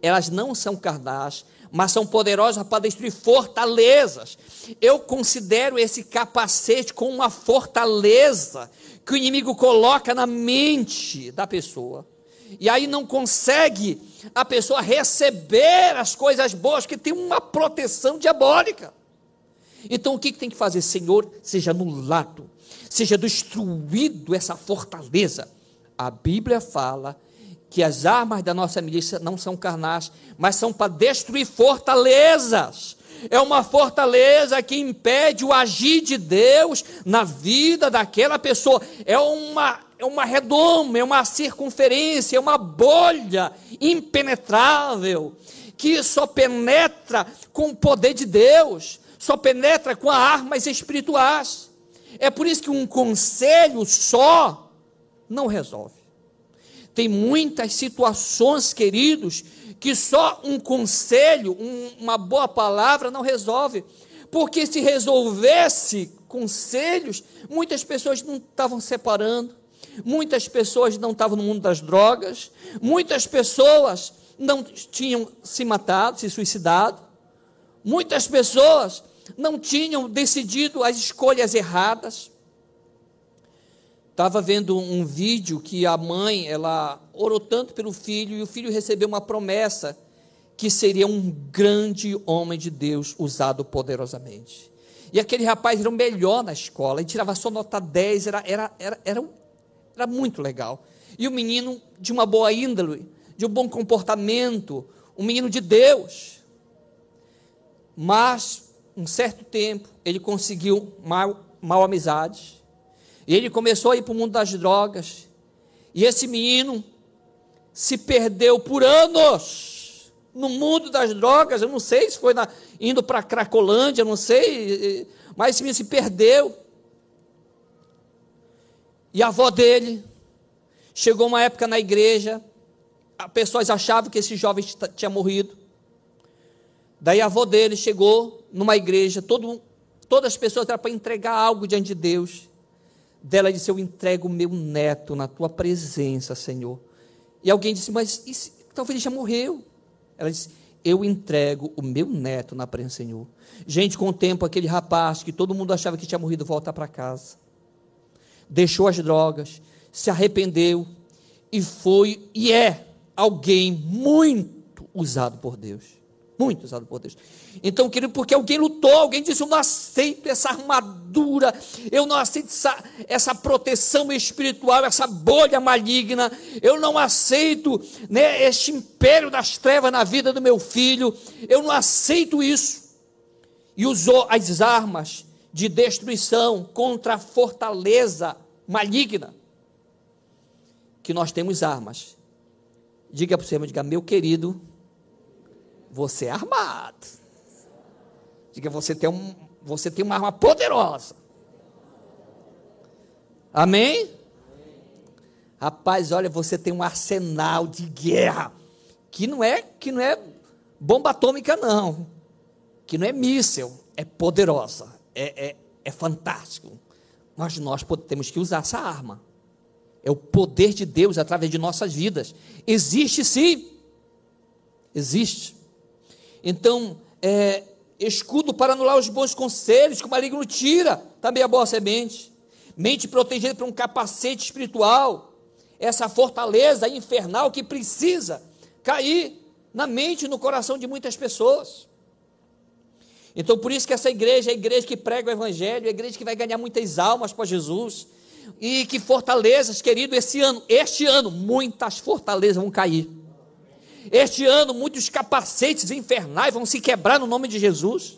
elas 0.03 0.29
não 0.29 0.53
são 0.53 0.75
carnais, 0.75 1.43
mas 1.71 1.91
são 1.91 2.05
poderosas 2.05 2.65
para 2.67 2.79
destruir 2.79 3.11
fortalezas. 3.11 4.37
Eu 4.81 4.99
considero 4.99 5.77
esse 5.77 6.03
capacete 6.03 6.93
como 6.93 7.11
uma 7.11 7.29
fortaleza 7.29 8.69
que 9.05 9.13
o 9.13 9.17
inimigo 9.17 9.55
coloca 9.55 10.13
na 10.13 10.25
mente 10.25 11.31
da 11.31 11.45
pessoa. 11.45 12.05
E 12.59 12.69
aí 12.69 12.87
não 12.87 13.05
consegue 13.05 14.01
a 14.33 14.43
pessoa 14.43 14.81
receber 14.81 15.95
as 15.97 16.15
coisas 16.15 16.53
boas, 16.53 16.85
que 16.85 16.97
tem 16.97 17.13
uma 17.13 17.39
proteção 17.39 18.17
diabólica. 18.17 18.93
Então 19.89 20.15
o 20.15 20.19
que, 20.19 20.31
tem 20.31 20.49
que 20.49 20.55
fazer? 20.55 20.81
Senhor, 20.81 21.31
seja 21.43 21.71
anulado, 21.71 22.49
seja 22.89 23.17
destruído 23.17 24.33
essa 24.33 24.55
fortaleza. 24.55 25.47
A 25.97 26.09
Bíblia 26.09 26.59
fala 26.59 27.15
que 27.69 27.83
as 27.83 28.05
armas 28.05 28.41
da 28.41 28.53
nossa 28.53 28.81
milícia 28.81 29.19
não 29.19 29.37
são 29.37 29.55
carnais, 29.55 30.11
mas 30.37 30.55
são 30.55 30.73
para 30.73 30.91
destruir 30.91 31.45
fortalezas. 31.45 32.97
É 33.29 33.39
uma 33.39 33.63
fortaleza 33.63 34.61
que 34.61 34.77
impede 34.77 35.43
o 35.43 35.51
agir 35.51 36.01
de 36.01 36.17
Deus 36.17 36.83
na 37.05 37.23
vida 37.23 37.89
daquela 37.89 38.39
pessoa. 38.39 38.81
É 39.05 39.17
uma, 39.17 39.79
é 39.97 40.05
uma 40.05 40.23
redoma, 40.23 40.97
é 40.97 41.03
uma 41.03 41.25
circunferência, 41.25 42.37
é 42.37 42.39
uma 42.39 42.57
bolha 42.57 43.51
impenetrável 43.79 45.35
que 45.77 46.01
só 46.03 46.25
penetra 46.25 47.25
com 47.53 47.69
o 47.69 47.75
poder 47.75 48.13
de 48.13 48.25
Deus, 48.25 48.99
só 49.17 49.37
penetra 49.37 49.95
com 49.95 50.09
armas 50.09 50.65
espirituais. 50.65 51.69
É 52.19 52.29
por 52.29 52.47
isso 52.47 52.63
que 52.63 52.69
um 52.69 52.87
conselho 52.87 53.85
só 53.85 54.71
não 55.29 55.47
resolve. 55.47 55.98
Tem 56.99 57.07
muitas 57.07 57.75
situações, 57.75 58.73
queridos, 58.73 59.41
que 59.79 59.95
só 59.95 60.41
um 60.43 60.59
conselho, 60.59 61.55
um, 61.57 61.91
uma 61.97 62.17
boa 62.17 62.45
palavra 62.45 63.09
não 63.09 63.21
resolve. 63.21 63.85
Porque 64.29 64.65
se 64.65 64.81
resolvesse 64.81 66.11
conselhos, 66.27 67.23
muitas 67.49 67.85
pessoas 67.85 68.21
não 68.21 68.35
estavam 68.35 68.81
separando, 68.81 69.55
muitas 70.03 70.49
pessoas 70.49 70.97
não 70.97 71.11
estavam 71.11 71.37
no 71.37 71.43
mundo 71.43 71.61
das 71.61 71.79
drogas, 71.79 72.51
muitas 72.81 73.25
pessoas 73.25 74.11
não 74.37 74.61
tinham 74.61 75.25
se 75.41 75.63
matado, 75.63 76.19
se 76.19 76.29
suicidado, 76.29 77.01
muitas 77.81 78.27
pessoas 78.27 79.01
não 79.37 79.57
tinham 79.57 80.09
decidido 80.09 80.83
as 80.83 80.97
escolhas 80.97 81.55
erradas. 81.55 82.29
Estava 84.19 84.41
vendo 84.41 84.77
um 84.77 85.05
vídeo 85.05 85.61
que 85.61 85.85
a 85.85 85.95
mãe, 85.95 86.45
ela 86.45 87.01
orou 87.13 87.39
tanto 87.39 87.73
pelo 87.73 87.93
filho 87.93 88.35
e 88.35 88.41
o 88.41 88.45
filho 88.45 88.69
recebeu 88.69 89.07
uma 89.07 89.21
promessa 89.21 89.97
que 90.57 90.69
seria 90.69 91.07
um 91.07 91.31
grande 91.31 92.21
homem 92.25 92.59
de 92.59 92.69
Deus 92.69 93.15
usado 93.17 93.63
poderosamente. 93.63 94.69
E 95.13 95.21
aquele 95.21 95.45
rapaz 95.45 95.79
era 95.79 95.87
o 95.87 95.93
melhor 95.93 96.43
na 96.43 96.51
escola, 96.51 96.99
ele 96.99 97.07
tirava 97.07 97.33
só 97.33 97.49
nota 97.49 97.79
10, 97.79 98.27
era, 98.27 98.43
era, 98.45 98.71
era, 98.77 98.99
era, 99.05 99.23
era 99.95 100.05
muito 100.05 100.41
legal. 100.41 100.83
E 101.17 101.25
o 101.25 101.31
menino 101.31 101.81
de 101.97 102.11
uma 102.11 102.25
boa 102.25 102.51
índole, 102.51 103.09
de 103.37 103.45
um 103.45 103.49
bom 103.49 103.69
comportamento, 103.69 104.85
um 105.17 105.23
menino 105.23 105.49
de 105.49 105.61
Deus. 105.61 106.43
Mas, 107.95 108.73
um 108.97 109.07
certo 109.07 109.45
tempo, 109.45 109.87
ele 110.03 110.19
conseguiu 110.19 110.91
mal, 111.05 111.39
mal 111.61 111.81
amizades 111.83 112.58
e 113.29 113.35
ele 113.35 113.47
começou 113.47 113.91
a 113.91 113.95
ir 113.95 114.01
para 114.01 114.11
o 114.11 114.15
mundo 114.15 114.31
das 114.31 114.51
drogas. 114.53 115.27
E 115.93 116.03
esse 116.03 116.25
menino 116.25 116.83
se 117.71 117.95
perdeu 117.95 118.59
por 118.59 118.83
anos 118.83 120.11
no 120.33 120.49
mundo 120.49 120.89
das 120.89 121.13
drogas. 121.13 121.61
Eu 121.61 121.69
não 121.69 121.79
sei 121.79 122.09
se 122.09 122.17
foi 122.17 122.33
na, 122.33 122.47
indo 122.81 123.03
para 123.03 123.21
Cracolândia, 123.21 124.03
não 124.03 124.15
sei, 124.15 125.07
mas 125.37 125.51
esse 125.51 125.61
menino 125.61 125.75
se 125.75 125.83
perdeu. 125.83 126.57
E 129.13 129.21
a 129.21 129.27
avó 129.27 129.51
dele 129.51 130.03
chegou 130.91 131.27
uma 131.27 131.43
época 131.43 131.67
na 131.67 131.77
igreja, 131.77 132.43
as 133.15 133.31
pessoas 133.31 133.69
achavam 133.69 134.09
que 134.09 134.17
esse 134.17 134.35
jovem 134.35 134.65
tinha 134.95 135.09
morrido. 135.09 135.55
Daí 136.99 137.21
a 137.21 137.25
avó 137.25 137.45
dele 137.45 137.75
chegou 137.75 138.43
numa 138.51 138.75
igreja, 138.75 139.21
todo, 139.21 139.61
todas 140.07 140.33
as 140.33 140.37
pessoas 140.37 140.67
eram 140.67 140.79
para 140.79 140.89
entregar 140.89 141.33
algo 141.33 141.67
diante 141.67 141.89
de 141.89 141.93
Deus 141.93 142.48
dela 143.21 143.51
disse: 143.51 143.69
Eu 143.69 143.79
entrego 143.79 144.27
o 144.27 144.31
meu 144.31 144.49
neto 144.49 145.15
na 145.15 145.27
tua 145.27 145.49
presença, 145.49 146.35
Senhor. 146.35 146.79
E 147.43 147.51
alguém 147.51 147.73
disse: 147.73 147.91
Mas 147.91 148.23
isso, 148.25 148.51
talvez 148.73 148.95
ele 148.95 149.03
já 149.03 149.09
morreu. 149.09 149.63
Ela 150.17 150.31
disse: 150.31 150.49
Eu 150.83 151.03
entrego 151.03 151.71
o 151.75 151.81
meu 151.81 152.05
neto 152.05 152.55
na 152.55 152.67
presença, 152.67 152.97
Senhor. 152.97 153.27
Gente, 153.65 153.97
com 153.97 154.09
o 154.09 154.13
tempo, 154.13 154.45
aquele 154.45 154.67
rapaz 154.67 155.23
que 155.23 155.31
todo 155.31 155.53
mundo 155.53 155.73
achava 155.73 155.97
que 155.97 156.05
tinha 156.05 156.19
morrido 156.19 156.45
volta 156.45 156.71
para 156.71 156.87
casa. 156.87 157.37
Deixou 158.49 158.87
as 158.87 158.97
drogas, 158.97 159.61
se 159.91 160.09
arrependeu 160.09 160.87
e 161.51 161.61
foi 161.61 162.29
e 162.33 162.51
é 162.51 162.87
alguém 163.15 163.71
muito 163.71 164.85
usado 164.93 165.37
por 165.39 165.57
Deus. 165.57 165.99
Muito 166.37 166.63
usado 166.63 166.85
por 166.85 166.99
Deus. 166.99 167.17
Então, 167.61 167.89
querido, 167.89 168.13
porque 168.13 168.33
alguém 168.33 168.57
lutou, 168.57 168.91
alguém 168.91 169.21
disse: 169.21 169.43
Eu 169.43 169.47
não 169.47 169.57
aceito 169.57 170.27
essa 170.27 170.49
armadura, 170.49 170.98
eu 171.91 172.05
não 172.05 172.15
aceito 172.15 172.47
essa, 172.47 172.83
essa 173.07 173.35
proteção 173.35 174.11
espiritual, 174.11 174.85
essa 174.85 175.07
bolha 175.07 175.59
maligna, 175.59 176.31
eu 176.61 176.79
não 176.79 176.97
aceito 176.97 177.81
né, 178.09 178.43
este 178.43 178.71
império 178.71 179.29
das 179.29 179.57
trevas 179.57 179.91
na 179.91 180.03
vida 180.03 180.31
do 180.31 180.41
meu 180.41 180.59
filho, 180.59 181.15
eu 181.47 181.63
não 181.63 181.71
aceito 181.71 182.43
isso. 182.43 182.89
E 183.75 183.85
usou 183.85 184.27
as 184.29 184.61
armas 184.61 185.25
de 185.53 185.67
destruição 185.67 186.63
contra 186.73 187.15
a 187.15 187.19
fortaleza 187.19 188.35
maligna. 188.67 189.33
Que 191.01 191.13
nós 191.13 191.31
temos 191.31 191.63
armas. 191.63 192.17
Diga 193.11 193.37
para 193.37 193.45
o 193.45 193.47
Senhor, 193.47 193.65
diga, 193.65 193.81
meu 193.81 194.01
querido, 194.01 194.61
você 195.89 196.25
é 196.25 196.31
armado. 196.31 197.07
Diga, 198.53 198.69
você 198.69 198.93
tem, 198.93 199.09
um, 199.09 199.33
você 199.61 199.91
tem 199.91 200.03
uma 200.03 200.15
arma 200.15 200.31
poderosa. 200.31 201.15
Amém? 203.53 204.09
Rapaz, 205.59 206.11
olha, 206.11 206.29
você 206.29 206.57
tem 206.57 206.71
um 206.71 206.81
arsenal 206.81 207.67
de 207.67 207.85
guerra 207.85 208.53
que 209.11 209.27
não 209.27 209.43
é 209.43 209.61
que 209.61 209.91
não 209.91 209.99
é 209.99 210.17
bomba 210.79 211.09
atômica 211.09 211.57
não, 211.57 212.07
que 212.85 212.97
não 212.97 213.05
é 213.05 213.11
míssil, 213.11 213.71
é 213.97 214.05
poderosa, 214.05 214.87
é, 215.13 215.49
é, 215.49 215.55
é 215.83 215.91
fantástico. 215.91 216.79
Mas 217.35 217.57
nós 217.57 217.85
temos 218.07 218.29
que 218.31 218.39
usar 218.39 218.59
essa 218.59 218.77
arma. 218.77 219.21
É 220.03 220.09
o 220.09 220.15
poder 220.15 220.73
de 220.73 220.85
Deus 220.85 221.17
através 221.17 221.51
de 221.51 221.57
nossas 221.57 221.93
vidas. 221.93 222.33
Existe 222.65 223.23
sim. 223.23 223.71
Existe. 224.93 225.55
Então, 226.43 226.99
é, 227.21 227.63
escudo 227.99 228.53
para 228.53 228.73
anular 228.73 228.97
os 228.97 229.09
bons 229.09 229.33
conselhos 229.33 229.99
que 229.99 230.07
o 230.07 230.09
maligno 230.09 230.45
tira, 230.45 231.03
também 231.19 231.43
a 231.43 231.47
boa 231.47 231.65
semente. 231.65 232.31
Mente 232.77 233.07
protegida 233.07 233.53
por 233.53 233.67
um 233.67 233.71
capacete 233.71 234.45
espiritual, 234.45 235.33
essa 235.77 236.07
fortaleza 236.07 236.87
infernal 236.87 237.51
que 237.51 237.61
precisa 237.61 238.41
cair 238.83 239.37
na 239.73 239.85
mente 239.85 240.25
e 240.25 240.27
no 240.27 240.39
coração 240.39 240.77
de 240.77 240.87
muitas 240.87 241.17
pessoas. 241.17 241.87
Então, 243.35 243.57
por 243.57 243.71
isso 243.71 243.87
que 243.87 243.93
essa 243.93 244.09
igreja 244.09 244.49
é 244.49 244.53
a 244.53 244.57
igreja 244.57 244.87
que 244.87 244.97
prega 244.97 245.29
o 245.29 245.31
evangelho, 245.31 245.85
é 245.85 245.87
a 245.89 245.91
igreja 245.91 246.17
que 246.17 246.25
vai 246.25 246.35
ganhar 246.35 246.57
muitas 246.57 246.97
almas 246.97 247.31
para 247.31 247.45
Jesus. 247.45 248.07
E 248.59 248.85
que 248.85 248.99
fortalezas, 248.99 249.81
querido, 249.81 250.15
esse 250.15 250.41
ano, 250.41 250.63
este 250.67 251.05
ano, 251.05 251.29
muitas 251.29 251.99
fortalezas 251.99 252.55
vão 252.55 252.71
cair. 252.71 253.07
Este 254.11 254.45
ano, 254.45 254.73
muitos 254.73 255.09
capacetes 255.09 255.91
infernais 255.91 256.53
vão 256.53 256.65
se 256.65 256.79
quebrar 256.79 257.19
no 257.19 257.27
nome 257.27 257.47
de 257.47 257.59
Jesus. 257.59 258.17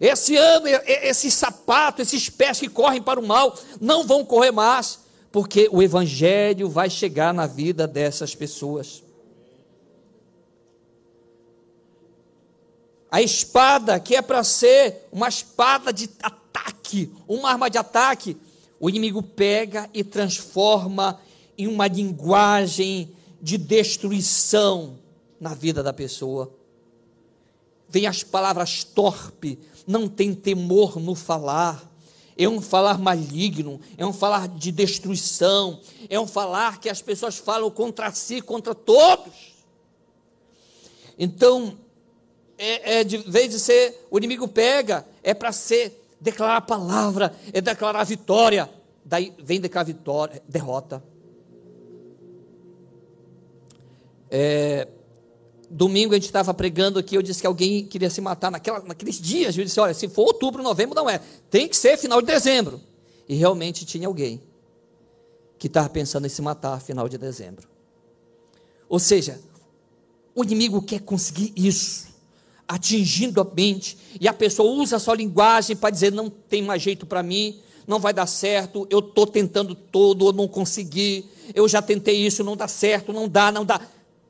Esse 0.00 0.36
ano, 0.36 0.66
esses 0.86 1.34
sapatos, 1.34 2.08
esses 2.08 2.28
pés 2.28 2.60
que 2.60 2.68
correm 2.68 3.02
para 3.02 3.20
o 3.20 3.26
mal, 3.26 3.56
não 3.80 4.06
vão 4.06 4.24
correr 4.24 4.50
mais, 4.50 5.00
porque 5.30 5.68
o 5.70 5.82
Evangelho 5.82 6.68
vai 6.68 6.90
chegar 6.90 7.32
na 7.32 7.46
vida 7.46 7.86
dessas 7.86 8.34
pessoas. 8.34 9.02
A 13.10 13.20
espada, 13.20 14.00
que 14.00 14.16
é 14.16 14.22
para 14.22 14.42
ser 14.42 15.06
uma 15.12 15.28
espada 15.28 15.92
de 15.92 16.08
ataque, 16.22 17.12
uma 17.28 17.50
arma 17.50 17.68
de 17.68 17.76
ataque, 17.76 18.36
o 18.80 18.88
inimigo 18.88 19.22
pega 19.22 19.88
e 19.92 20.02
transforma 20.02 21.20
em 21.56 21.66
uma 21.66 21.86
linguagem 21.86 23.14
de 23.42 23.58
destruição 23.58 24.96
na 25.40 25.52
vida 25.52 25.82
da 25.82 25.92
pessoa. 25.92 26.54
Vem 27.88 28.06
as 28.06 28.22
palavras 28.22 28.84
torpe, 28.84 29.58
não 29.84 30.08
tem 30.08 30.32
temor 30.32 31.00
no 31.00 31.16
falar. 31.16 31.90
é 32.38 32.48
um 32.48 32.62
falar 32.62 32.98
maligno, 32.98 33.80
é 33.98 34.06
um 34.06 34.12
falar 34.12 34.48
de 34.48 34.72
destruição, 34.72 35.80
é 36.08 36.18
um 36.18 36.26
falar 36.26 36.80
que 36.80 36.88
as 36.88 37.02
pessoas 37.02 37.36
falam 37.36 37.70
contra 37.70 38.10
si, 38.12 38.40
contra 38.40 38.74
todos. 38.74 39.52
Então, 41.18 41.76
é, 42.56 43.00
é 43.00 43.04
de 43.04 43.18
vez 43.18 43.50
de 43.50 43.58
ser, 43.58 44.06
o 44.10 44.16
inimigo 44.16 44.48
pega, 44.48 45.06
é 45.22 45.34
para 45.34 45.52
ser, 45.52 46.00
declarar 46.20 46.56
a 46.56 46.60
palavra, 46.62 47.34
é 47.52 47.60
declarar 47.60 48.00
a 48.00 48.04
vitória. 48.04 48.70
Daí 49.04 49.34
vem 49.38 49.60
declarar 49.60 49.84
vitória, 49.84 50.42
derrota. 50.48 51.02
É, 54.34 54.88
domingo 55.68 56.14
a 56.14 56.16
gente 56.16 56.24
estava 56.24 56.54
pregando 56.54 56.98
aqui, 56.98 57.14
eu 57.14 57.20
disse 57.20 57.42
que 57.42 57.46
alguém 57.46 57.84
queria 57.84 58.08
se 58.08 58.18
matar 58.22 58.50
naquela, 58.50 58.80
naqueles 58.80 59.20
dias. 59.20 59.56
Eu 59.58 59.62
disse: 59.62 59.78
olha, 59.78 59.92
se 59.92 60.08
for 60.08 60.22
outubro, 60.22 60.62
novembro, 60.62 60.94
não 60.94 61.08
é. 61.08 61.20
Tem 61.50 61.68
que 61.68 61.76
ser 61.76 61.98
final 61.98 62.22
de 62.22 62.28
dezembro. 62.28 62.80
E 63.28 63.34
realmente 63.34 63.84
tinha 63.84 64.06
alguém 64.06 64.42
que 65.58 65.66
estava 65.66 65.90
pensando 65.90 66.26
em 66.26 66.30
se 66.30 66.40
matar 66.40 66.80
final 66.80 67.10
de 67.10 67.18
dezembro. 67.18 67.68
Ou 68.88 68.98
seja, 68.98 69.38
o 70.34 70.42
inimigo 70.42 70.80
quer 70.80 71.00
conseguir 71.00 71.52
isso, 71.54 72.08
atingindo 72.66 73.38
a 73.38 73.44
mente, 73.44 73.98
e 74.18 74.26
a 74.26 74.32
pessoa 74.32 74.72
usa 74.72 74.96
a 74.96 74.98
sua 74.98 75.14
linguagem 75.14 75.76
para 75.76 75.90
dizer: 75.90 76.10
não 76.10 76.30
tem 76.30 76.62
mais 76.62 76.80
jeito 76.80 77.04
para 77.04 77.22
mim, 77.22 77.60
não 77.86 77.98
vai 77.98 78.14
dar 78.14 78.26
certo, 78.26 78.86
eu 78.88 79.00
estou 79.00 79.26
tentando 79.26 79.74
todo, 79.74 80.28
eu 80.28 80.32
não 80.32 80.48
consegui, 80.48 81.26
eu 81.54 81.68
já 81.68 81.82
tentei 81.82 82.16
isso, 82.16 82.42
não 82.42 82.56
dá 82.56 82.66
certo, 82.66 83.12
não 83.12 83.28
dá, 83.28 83.52
não 83.52 83.64
dá 83.64 83.78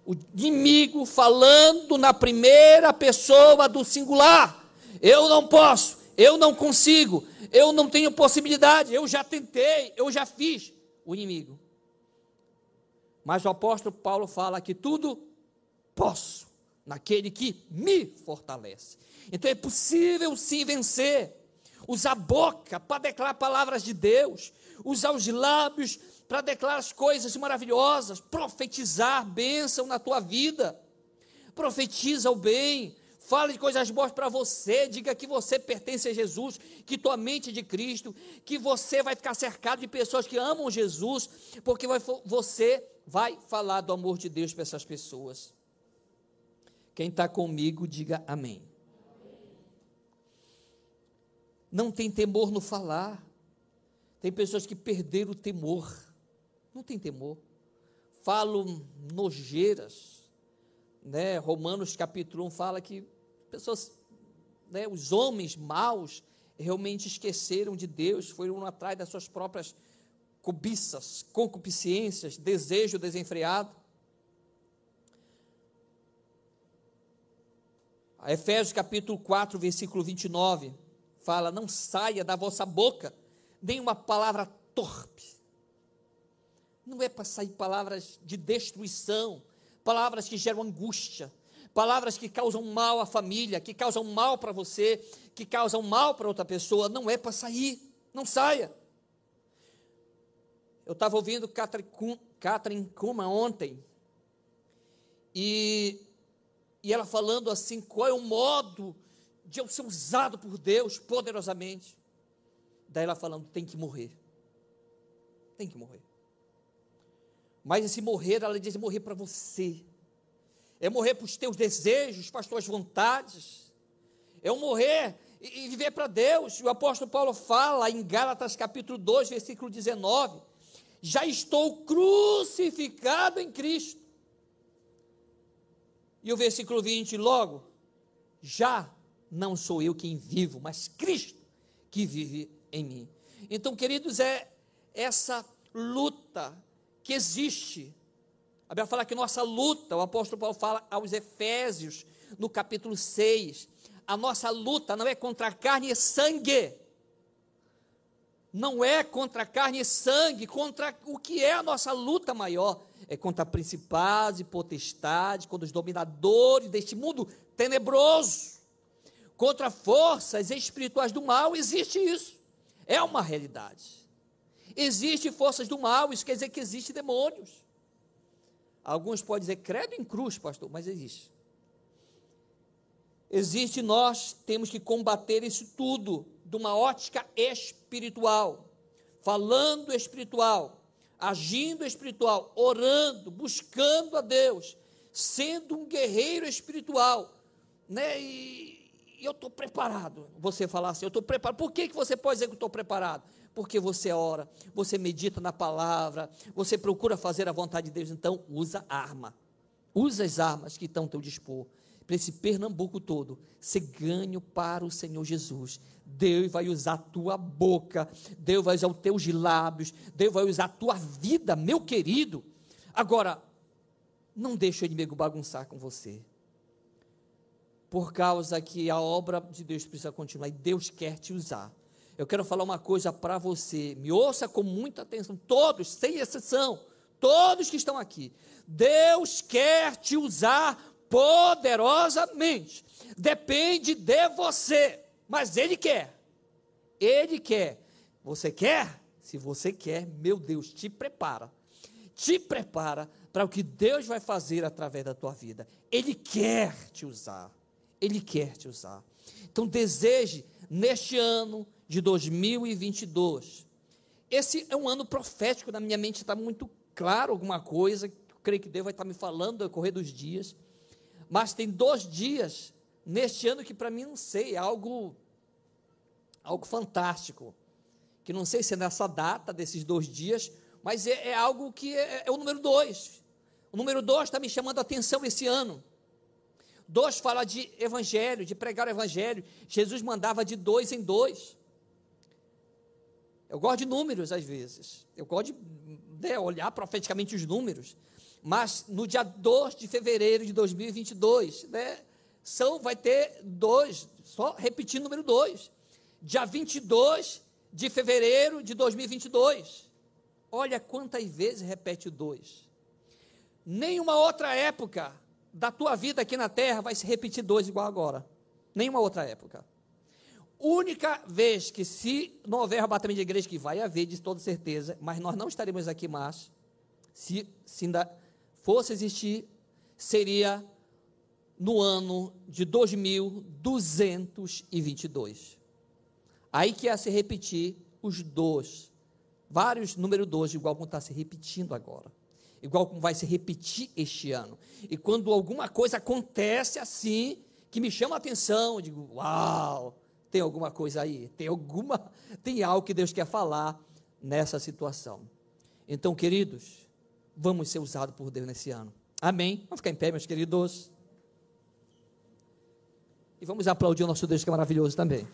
o 0.05 0.15
inimigo 0.35 1.07
falando 1.07 1.97
na 1.97 2.13
primeira 2.13 2.93
pessoa 2.93 3.69
do 3.69 3.85
singular. 3.85 4.65
Eu 5.01 5.29
não 5.29 5.47
posso, 5.47 5.99
eu 6.17 6.37
não 6.37 6.55
consigo, 6.55 7.25
eu 7.53 7.73
não 7.73 7.89
tenho 7.89 8.11
possibilidade, 8.11 8.93
eu 8.93 9.07
já 9.07 9.23
tentei, 9.23 9.93
eu 9.97 10.11
já 10.11 10.27
fiz. 10.27 10.73
O 11.05 11.15
inimigo. 11.15 11.59
Mas 13.25 13.45
o 13.45 13.49
apóstolo 13.49 13.95
Paulo 13.95 14.27
fala 14.27 14.61
que 14.61 14.75
tudo 14.75 15.19
posso 15.95 16.47
naquele 16.87 17.31
que 17.31 17.65
me 17.71 18.07
fortalece. 18.07 18.97
Então 19.31 19.51
é 19.51 19.55
possível 19.55 20.37
sim 20.37 20.65
vencer. 20.65 21.37
Usar 21.87 22.13
a 22.13 22.17
boca 22.17 22.79
para 22.79 23.03
declarar 23.03 23.35
palavras 23.35 23.83
de 23.83 23.93
Deus, 23.93 24.53
usar 24.85 25.13
os 25.13 25.27
lábios 25.27 25.99
para 26.33 26.41
declarar 26.41 26.79
as 26.79 26.95
coisas 26.95 27.37
maravilhosas, 27.37 28.19
profetizar 28.19 29.23
bênção 29.23 29.87
na 29.87 29.99
tua 29.99 30.19
vida. 30.19 30.81
Profetiza 31.55 32.31
o 32.31 32.35
bem, 32.35 32.97
fale 33.19 33.53
de 33.53 33.59
coisas 33.59 33.91
boas 33.91 34.13
para 34.13 34.31
você, 34.31 34.89
diga 34.89 35.15
que 35.15 35.27
você 35.27 35.59
pertence 35.59 36.09
a 36.09 36.15
Jesus, 36.15 36.59
que 36.87 36.97
tua 36.97 37.19
mente 37.19 37.51
é 37.51 37.53
de 37.53 37.63
Cristo, 37.63 38.17
que 38.47 38.57
você 38.57 39.03
vai 39.03 39.15
ficar 39.15 39.35
cercado 39.35 39.81
de 39.81 39.87
pessoas 39.87 40.27
que 40.27 40.39
amam 40.39 40.71
Jesus, 40.71 41.29
porque 41.63 41.87
vai, 41.87 42.01
você 42.25 42.83
vai 43.07 43.39
falar 43.47 43.83
do 43.83 43.93
amor 43.93 44.17
de 44.17 44.31
Deus 44.31 44.55
para 44.55 44.63
essas 44.63 44.87
pessoas. 44.87 45.53
Quem 46.95 47.11
está 47.11 47.29
comigo, 47.29 47.87
diga 47.87 48.25
amém. 48.27 48.63
Não 51.71 51.91
tem 51.91 52.11
temor 52.11 52.51
no 52.51 52.63
falar. 52.63 53.23
Tem 54.19 54.33
pessoas 54.33 54.65
que 54.65 54.75
perderam 54.75 55.33
o 55.33 55.35
temor 55.35 56.11
não 56.75 56.83
tem 56.83 56.99
temor. 56.99 57.39
Falo 58.23 58.87
nojeiras. 59.13 60.23
Né? 61.03 61.39
Romanos 61.39 61.97
capítulo 61.97 62.47
1 62.47 62.51
fala 62.51 62.81
que 62.81 63.07
pessoas, 63.51 63.93
né, 64.71 64.87
os 64.87 65.13
homens 65.13 65.57
maus, 65.57 66.23
realmente 66.59 67.09
esqueceram 67.09 67.77
de 67.77 67.87
Deus, 67.87 68.31
foram 68.31 68.65
atrás 68.65 68.97
das 68.97 69.09
suas 69.09 69.29
próprias 69.29 69.75
cobiças, 70.41 71.25
concupiscências, 71.33 72.37
desejo 72.37 72.99
desenfreado. 72.99 73.75
A 78.19 78.33
Efésios 78.33 78.73
capítulo 78.73 79.19
4, 79.19 79.59
versículo 79.59 80.05
29, 80.05 80.73
fala: 81.25 81.51
Não 81.51 81.67
saia 81.67 82.25
da 82.25 82.37
vossa 82.37 82.65
boca 82.65 83.13
nenhuma 83.61 83.95
palavra 83.95 84.47
torpe, 84.75 85.42
não 86.87 87.03
é 87.03 87.09
para 87.09 87.25
sair 87.25 87.51
palavras 87.51 88.19
de 88.25 88.37
destruição, 88.37 89.43
palavras 89.85 90.29
que 90.29 90.37
geram 90.37 90.63
angústia, 90.63 91.33
palavras 91.73 92.19
que 92.19 92.29
causam 92.29 92.63
mal 92.63 93.01
à 93.01 93.07
família, 93.07 93.61
que 93.61 93.73
causam 93.73 94.05
mal 94.05 94.39
para 94.39 94.53
você, 94.53 94.99
que 95.35 95.47
causam 95.47 95.83
mal 95.83 96.15
para 96.15 96.29
outra 96.29 96.45
pessoa. 96.45 96.89
Não 96.89 97.09
é 97.09 97.17
para 97.17 97.33
sair, 97.33 97.81
não 98.13 98.27
saia. 98.27 98.73
Eu 100.85 100.93
estava 100.93 101.17
ouvindo 101.17 101.49
Catherine 101.49 102.89
Kuma 102.95 103.29
ontem, 103.29 103.83
e, 105.35 106.01
e 106.83 106.93
ela 106.93 107.05
falando 107.05 107.51
assim: 107.51 107.81
qual 107.81 108.09
é 108.09 108.13
o 108.13 108.21
modo 108.21 108.95
de 109.53 109.61
eu 109.61 109.69
ser 109.69 109.83
usado 109.83 110.39
por 110.39 110.57
Deus 110.57 110.99
poderosamente. 110.99 111.95
Daí 112.89 113.05
ela 113.05 113.15
falando: 113.15 113.47
tem 113.49 113.67
que 113.67 113.77
morrer. 113.77 114.11
Tem 115.59 115.69
que 115.69 115.77
morrer. 115.77 116.02
Mas 117.65 117.85
esse 117.85 118.01
morrer, 118.01 118.43
ela 118.43 118.59
diz, 118.59 118.75
é 118.75 118.79
morrer 118.79 119.01
para 119.01 119.15
você. 119.15 119.83
É 120.81 120.91
morrer 120.91 121.15
para 121.15 121.25
os 121.25 121.37
teus 121.37 121.57
desejos, 121.57 122.31
para 122.31 122.41
as 122.41 122.47
tuas 122.47 122.67
vontades. 122.67 123.73
É 124.43 124.51
um 124.51 124.59
morrer 124.59 125.17
e, 125.41 125.69
viver 125.69 125.93
para 125.93 126.07
Deus. 126.07 126.61
O 126.61 126.69
apóstolo 126.69 127.11
Paulo 127.11 127.33
fala 127.33 127.89
em 127.89 128.03
Gálatas 128.03 128.57
capítulo 128.57 128.99
2, 128.99 129.29
versículo 129.29 129.71
19: 129.71 130.41
Já 131.01 131.25
estou 131.25 131.79
crucificado 131.85 133.39
em 133.39 133.51
Cristo. 133.51 134.03
E 136.23 136.33
o 136.33 136.37
versículo 136.37 136.83
20, 136.83 137.17
logo, 137.17 137.65
já 138.41 138.89
não 139.31 139.57
sou 139.57 139.83
eu 139.83 139.95
quem 139.95 140.17
vivo, 140.17 140.61
mas 140.61 140.89
Cristo 140.89 141.43
que 141.91 142.07
vive 142.07 142.51
em 142.71 142.85
mim. 142.85 143.09
Então, 143.51 143.75
queridos, 143.77 144.19
é 144.19 144.49
essa 144.95 145.45
luta 145.75 146.57
que 147.03 147.13
existe. 147.13 147.95
A 148.69 148.75
Bíblia 148.75 148.87
fala 148.87 149.05
que 149.05 149.15
nossa 149.15 149.43
luta, 149.43 149.97
o 149.97 150.01
apóstolo 150.01 150.41
Paulo 150.41 150.55
fala 150.55 150.87
aos 150.91 151.13
Efésios, 151.13 152.07
no 152.39 152.49
capítulo 152.49 152.97
6, 152.97 153.69
a 154.07 154.17
nossa 154.17 154.51
luta 154.51 154.97
não 154.97 155.07
é 155.07 155.15
contra 155.15 155.53
carne 155.53 155.91
e 155.91 155.97
sangue. 155.97 156.75
Não 158.53 158.85
é 158.85 159.03
contra 159.03 159.47
carne 159.47 159.81
e 159.81 159.85
sangue, 159.85 160.47
contra 160.47 160.95
o 161.07 161.19
que 161.19 161.43
é 161.43 161.55
a 161.55 161.63
nossa 161.63 161.93
luta 161.93 162.35
maior. 162.35 162.83
É 163.09 163.17
contra 163.17 163.47
principados 163.47 164.41
e 164.41 164.45
potestades, 164.45 165.47
contra 165.47 165.65
os 165.65 165.73
dominadores 165.73 166.69
deste 166.69 166.95
mundo 166.95 167.27
tenebroso, 167.57 168.61
contra 169.37 169.71
forças 169.71 170.51
espirituais 170.51 171.13
do 171.13 171.23
mal, 171.23 171.57
existe 171.57 171.99
isso. 171.99 172.37
É 172.87 173.03
uma 173.03 173.23
realidade. 173.23 174.02
Existem 174.77 175.33
forças 175.33 175.69
do 175.69 175.79
mal, 175.79 176.13
isso 176.13 176.25
quer 176.25 176.35
dizer 176.35 176.49
que 176.49 176.61
existem 176.61 176.95
demônios. 176.95 177.63
Alguns 178.85 179.23
podem 179.23 179.41
dizer, 179.41 179.57
credo 179.57 179.95
em 179.95 180.05
cruz, 180.05 180.39
pastor, 180.39 180.69
mas 180.71 180.87
existe. 180.87 181.31
Existe, 183.31 183.81
nós 183.81 184.37
temos 184.45 184.69
que 184.69 184.79
combater 184.79 185.43
isso 185.43 185.73
tudo 185.77 186.27
de 186.45 186.57
uma 186.57 186.77
ótica 186.77 187.27
espiritual, 187.35 188.69
falando 189.23 189.93
espiritual, 189.93 190.83
agindo 191.19 191.87
espiritual, 191.87 192.53
orando, 192.55 193.31
buscando 193.31 194.17
a 194.17 194.21
Deus, 194.21 194.77
sendo 195.11 195.79
um 195.79 195.87
guerreiro 195.87 196.47
espiritual, 196.47 197.33
né? 197.89 198.21
E, 198.21 198.91
e 199.19 199.25
eu 199.25 199.33
estou 199.33 199.49
preparado. 199.49 200.29
Você 200.39 200.67
falar 200.67 200.91
assim, 200.91 201.07
eu 201.07 201.09
estou 201.09 201.23
preparado. 201.23 201.57
Por 201.57 201.73
que, 201.73 201.89
que 201.89 201.95
você 201.95 202.17
pode 202.17 202.37
dizer 202.37 202.49
que 202.49 202.53
eu 202.53 202.57
estou 202.57 202.69
preparado? 202.69 203.23
Porque 203.55 203.79
você 203.79 204.13
ora, 204.13 204.49
você 204.75 204.97
medita 204.97 205.41
na 205.41 205.53
palavra, 205.53 206.31
você 206.55 206.79
procura 206.79 207.17
fazer 207.17 207.49
a 207.49 207.53
vontade 207.53 207.87
de 207.87 207.93
Deus, 207.93 208.11
então 208.11 208.43
usa 208.49 208.85
arma. 208.89 209.35
Usa 209.95 210.25
as 210.25 210.39
armas 210.39 210.79
que 210.79 210.87
estão 210.87 211.05
ao 211.05 211.09
teu 211.09 211.21
dispor. 211.21 211.67
Para 212.07 212.17
esse 212.17 212.33
Pernambuco 212.33 212.99
todo, 212.99 213.39
ser 213.61 213.81
ganho 213.81 214.41
para 214.41 214.85
o 214.85 214.91
Senhor 214.91 215.23
Jesus. 215.25 215.79
Deus 216.05 216.51
vai 216.51 216.69
usar 216.69 216.95
a 216.95 216.99
tua 216.99 217.37
boca, 217.37 218.09
Deus 218.39 218.65
vai 218.65 218.75
usar 218.75 218.89
os 218.89 218.97
teus 218.97 219.27
lábios, 219.27 219.93
Deus 220.15 220.33
vai 220.33 220.45
usar 220.45 220.65
a 220.65 220.69
tua 220.69 220.95
vida, 220.95 221.55
meu 221.55 221.81
querido. 221.81 222.43
Agora, 222.93 223.43
não 224.35 224.57
deixe 224.57 224.85
o 224.85 224.87
inimigo 224.87 225.15
bagunçar 225.15 225.67
com 225.67 225.77
você. 225.77 226.21
Por 227.89 228.13
causa 228.13 228.61
que 228.61 228.91
a 228.91 228.99
obra 228.99 229.41
de 229.41 229.63
Deus 229.63 229.85
precisa 229.85 230.11
continuar 230.11 230.49
e 230.49 230.53
Deus 230.53 230.89
quer 230.89 231.19
te 231.19 231.35
usar 231.35 231.73
eu 232.17 232.27
quero 232.27 232.45
falar 232.45 232.65
uma 232.65 232.79
coisa 232.79 233.13
para 233.13 233.39
você. 233.39 233.95
Me 233.97 234.13
ouça 234.13 234.49
com 234.49 234.63
muita 234.63 235.03
atenção, 235.03 235.37
todos, 235.37 235.89
sem 235.89 236.19
exceção, 236.19 236.79
todos 237.19 237.71
que 237.71 237.77
estão 237.77 237.97
aqui. 237.97 238.33
Deus 238.67 239.41
quer 239.41 239.97
te 239.97 240.17
usar 240.17 240.77
poderosamente. 241.09 242.85
Depende 243.17 243.95
de 243.95 244.29
você, 244.31 245.01
mas 245.29 245.57
Ele 245.57 245.77
quer. 245.77 246.19
Ele 247.01 247.39
quer 247.39 247.83
Você 248.23 248.53
quer? 248.53 249.01
Se 249.19 249.37
você 249.37 249.73
quer, 249.73 250.07
meu 250.07 250.39
Deus, 250.39 250.73
te 250.73 250.89
prepara. 250.89 251.51
Te 252.15 252.39
prepara 252.39 253.11
para 253.33 253.45
o 253.45 253.49
que 253.49 253.63
Deus 253.63 254.07
vai 254.07 254.21
fazer 254.21 254.65
através 254.65 255.05
da 255.05 255.15
tua 255.15 255.33
vida. 255.33 255.67
Ele 255.91 256.15
quer 256.15 256.75
te 256.93 257.07
usar. 257.07 257.51
Ele 258.01 258.21
quer 258.21 258.57
te 258.57 258.69
usar. 258.69 259.03
Então 259.45 259.67
deseje 259.67 260.45
neste 260.69 261.19
ano 261.19 261.67
de 261.93 262.01
2022. 262.01 263.67
Esse 264.31 264.67
é 264.71 264.75
um 264.75 264.89
ano 264.89 265.05
profético, 265.05 265.71
na 265.71 265.79
minha 265.79 265.99
mente 265.99 266.23
está 266.23 266.35
muito 266.35 266.71
claro 266.95 267.33
alguma 267.33 267.61
coisa, 267.61 268.11
creio 268.43 268.63
que 268.63 268.69
Deus 268.71 268.85
vai 268.85 268.93
estar 268.93 269.05
me 269.05 269.13
falando 269.13 269.59
no 269.59 269.69
decorrer 269.69 269.93
dos 269.93 270.09
dias. 270.09 270.57
Mas 271.29 271.53
tem 271.53 271.69
dois 271.69 272.09
dias 272.09 272.73
neste 273.05 273.47
ano 273.47 273.63
que 273.63 273.75
para 273.75 273.91
mim 273.91 274.07
não 274.07 274.17
sei, 274.17 274.55
é 274.55 274.57
algo 274.57 275.15
algo 276.43 276.65
fantástico. 276.65 277.55
Que 278.25 278.33
não 278.33 278.47
sei 278.47 278.63
se 278.63 278.73
é 278.73 278.77
nessa 278.79 279.07
data 279.07 279.53
desses 279.53 279.85
dois 279.85 280.07
dias, 280.07 280.51
mas 280.83 281.07
é, 281.07 281.29
é 281.29 281.35
algo 281.35 281.71
que 281.75 281.95
é, 281.95 282.23
é, 282.25 282.31
o 282.31 282.39
número 282.39 282.59
dois. 282.59 283.23
O 283.71 283.77
número 283.77 284.01
dois 284.01 284.31
está 284.31 284.41
me 284.41 284.49
chamando 284.49 284.79
a 284.79 284.81
atenção 284.81 285.23
esse 285.27 285.47
ano. 285.47 285.85
Dois 286.89 287.19
fala 287.19 287.45
de 287.45 287.71
evangelho, 287.79 288.47
de 288.47 288.55
pregar 288.55 288.87
o 288.87 288.91
evangelho. 288.91 289.45
Jesus 289.69 290.01
mandava 290.01 290.43
de 290.43 290.57
dois 290.57 290.91
em 290.91 291.03
dois. 291.03 291.55
Eu 293.53 293.61
gosto 293.61 293.81
de 293.81 293.85
números 293.85 294.33
às 294.33 294.45
vezes. 294.45 295.07
Eu 295.15 295.27
gosto 295.27 295.53
de 295.53 295.59
né, 296.27 296.39
olhar 296.39 296.71
profeticamente 296.73 297.37
os 297.37 297.45
números. 297.45 297.95
Mas 298.43 298.87
no 298.89 299.07
dia 299.07 299.23
2 299.23 299.75
de 299.75 299.87
fevereiro 299.87 300.47
de 300.47 300.55
2022, 300.55 301.65
né, 301.65 302.01
são, 302.43 302.79
vai 302.79 302.97
ter 302.97 303.41
dois, 303.43 304.09
só 304.25 304.55
repetindo 304.57 305.03
o 305.03 305.05
número 305.05 305.23
2. 305.23 305.71
Dia 306.23 306.47
22 306.47 307.43
de 307.71 307.91
fevereiro 307.91 308.63
de 308.63 308.73
2022. 308.73 309.87
Olha 310.51 310.81
quantas 310.81 311.23
vezes 311.25 311.61
repete 311.61 312.09
o 312.09 312.11
2. 312.11 312.67
Nenhuma 313.67 314.17
outra 314.17 314.55
época 314.55 315.15
da 315.53 315.71
tua 315.71 315.95
vida 315.95 316.23
aqui 316.23 316.39
na 316.39 316.49
terra 316.49 316.81
vai 316.81 316.95
se 316.95 317.07
repetir 317.07 317.45
dois 317.45 317.69
igual 317.69 317.85
agora. 317.85 318.27
Nenhuma 318.75 318.99
outra 318.99 319.25
época 319.25 319.63
única 320.63 321.21
vez 321.27 321.71
que, 321.71 321.85
se 321.85 322.41
não 322.47 322.61
houver 322.61 322.79
arrebatamento 322.79 323.17
de 323.17 323.23
igreja, 323.23 323.49
que 323.49 323.59
vai 323.59 323.81
haver, 323.81 324.07
de 324.07 324.21
toda 324.21 324.41
certeza, 324.41 324.97
mas 325.01 325.19
nós 325.19 325.35
não 325.37 325.49
estaremos 325.49 325.89
aqui 325.89 326.07
mais, 326.07 326.53
se, 327.13 327.49
se 327.67 327.87
ainda 327.87 328.09
fosse 328.63 328.93
existir, 328.93 329.45
seria 329.97 330.65
no 331.59 331.81
ano 331.81 332.33
de 332.49 332.65
2222. 332.65 335.59
Aí 336.53 336.73
que 336.73 336.87
ia 336.87 336.97
se 336.97 337.11
repetir 337.11 337.77
os 338.03 338.23
dois, 338.23 338.93
vários 339.49 339.97
número 339.97 340.27
dois, 340.27 340.53
igual 340.55 340.75
como 340.75 340.87
está 340.87 341.01
se 341.01 341.13
repetindo 341.13 341.75
agora. 341.75 342.11
Igual 342.63 342.87
como 342.87 343.01
vai 343.01 343.15
se 343.15 343.27
repetir 343.27 343.91
este 343.97 344.33
ano. 344.33 344.59
E 344.89 344.97
quando 344.97 345.33
alguma 345.33 345.69
coisa 345.69 345.97
acontece 345.97 346.79
assim, 346.79 347.39
que 347.71 347.81
me 347.81 347.91
chama 347.91 348.15
a 348.17 348.19
atenção, 348.19 348.75
eu 348.75 348.81
digo, 348.81 349.11
uau, 349.15 349.97
tem 350.33 350.41
alguma 350.41 350.71
coisa 350.71 351.03
aí? 351.03 351.29
Tem 351.37 351.47
alguma, 351.47 352.11
tem 352.43 352.63
algo 352.65 352.85
que 352.85 352.95
Deus 352.95 353.13
quer 353.13 353.27
falar 353.27 353.79
nessa 354.21 354.59
situação. 354.59 355.21
Então, 355.87 356.15
queridos, 356.15 356.89
vamos 357.37 357.69
ser 357.69 357.79
usados 357.79 358.15
por 358.15 358.31
Deus 358.31 358.47
nesse 358.47 358.71
ano. 358.71 358.93
Amém. 359.21 359.59
Vamos 359.69 359.81
ficar 359.81 359.91
em 359.91 359.95
pé, 359.95 360.11
meus 360.11 360.25
queridos. 360.25 360.91
E 363.41 363.45
vamos 363.45 363.69
aplaudir 363.69 364.05
o 364.05 364.07
nosso 364.07 364.27
Deus 364.27 364.43
que 364.43 364.49
é 364.49 364.53
maravilhoso 364.53 364.97
também. 364.97 365.29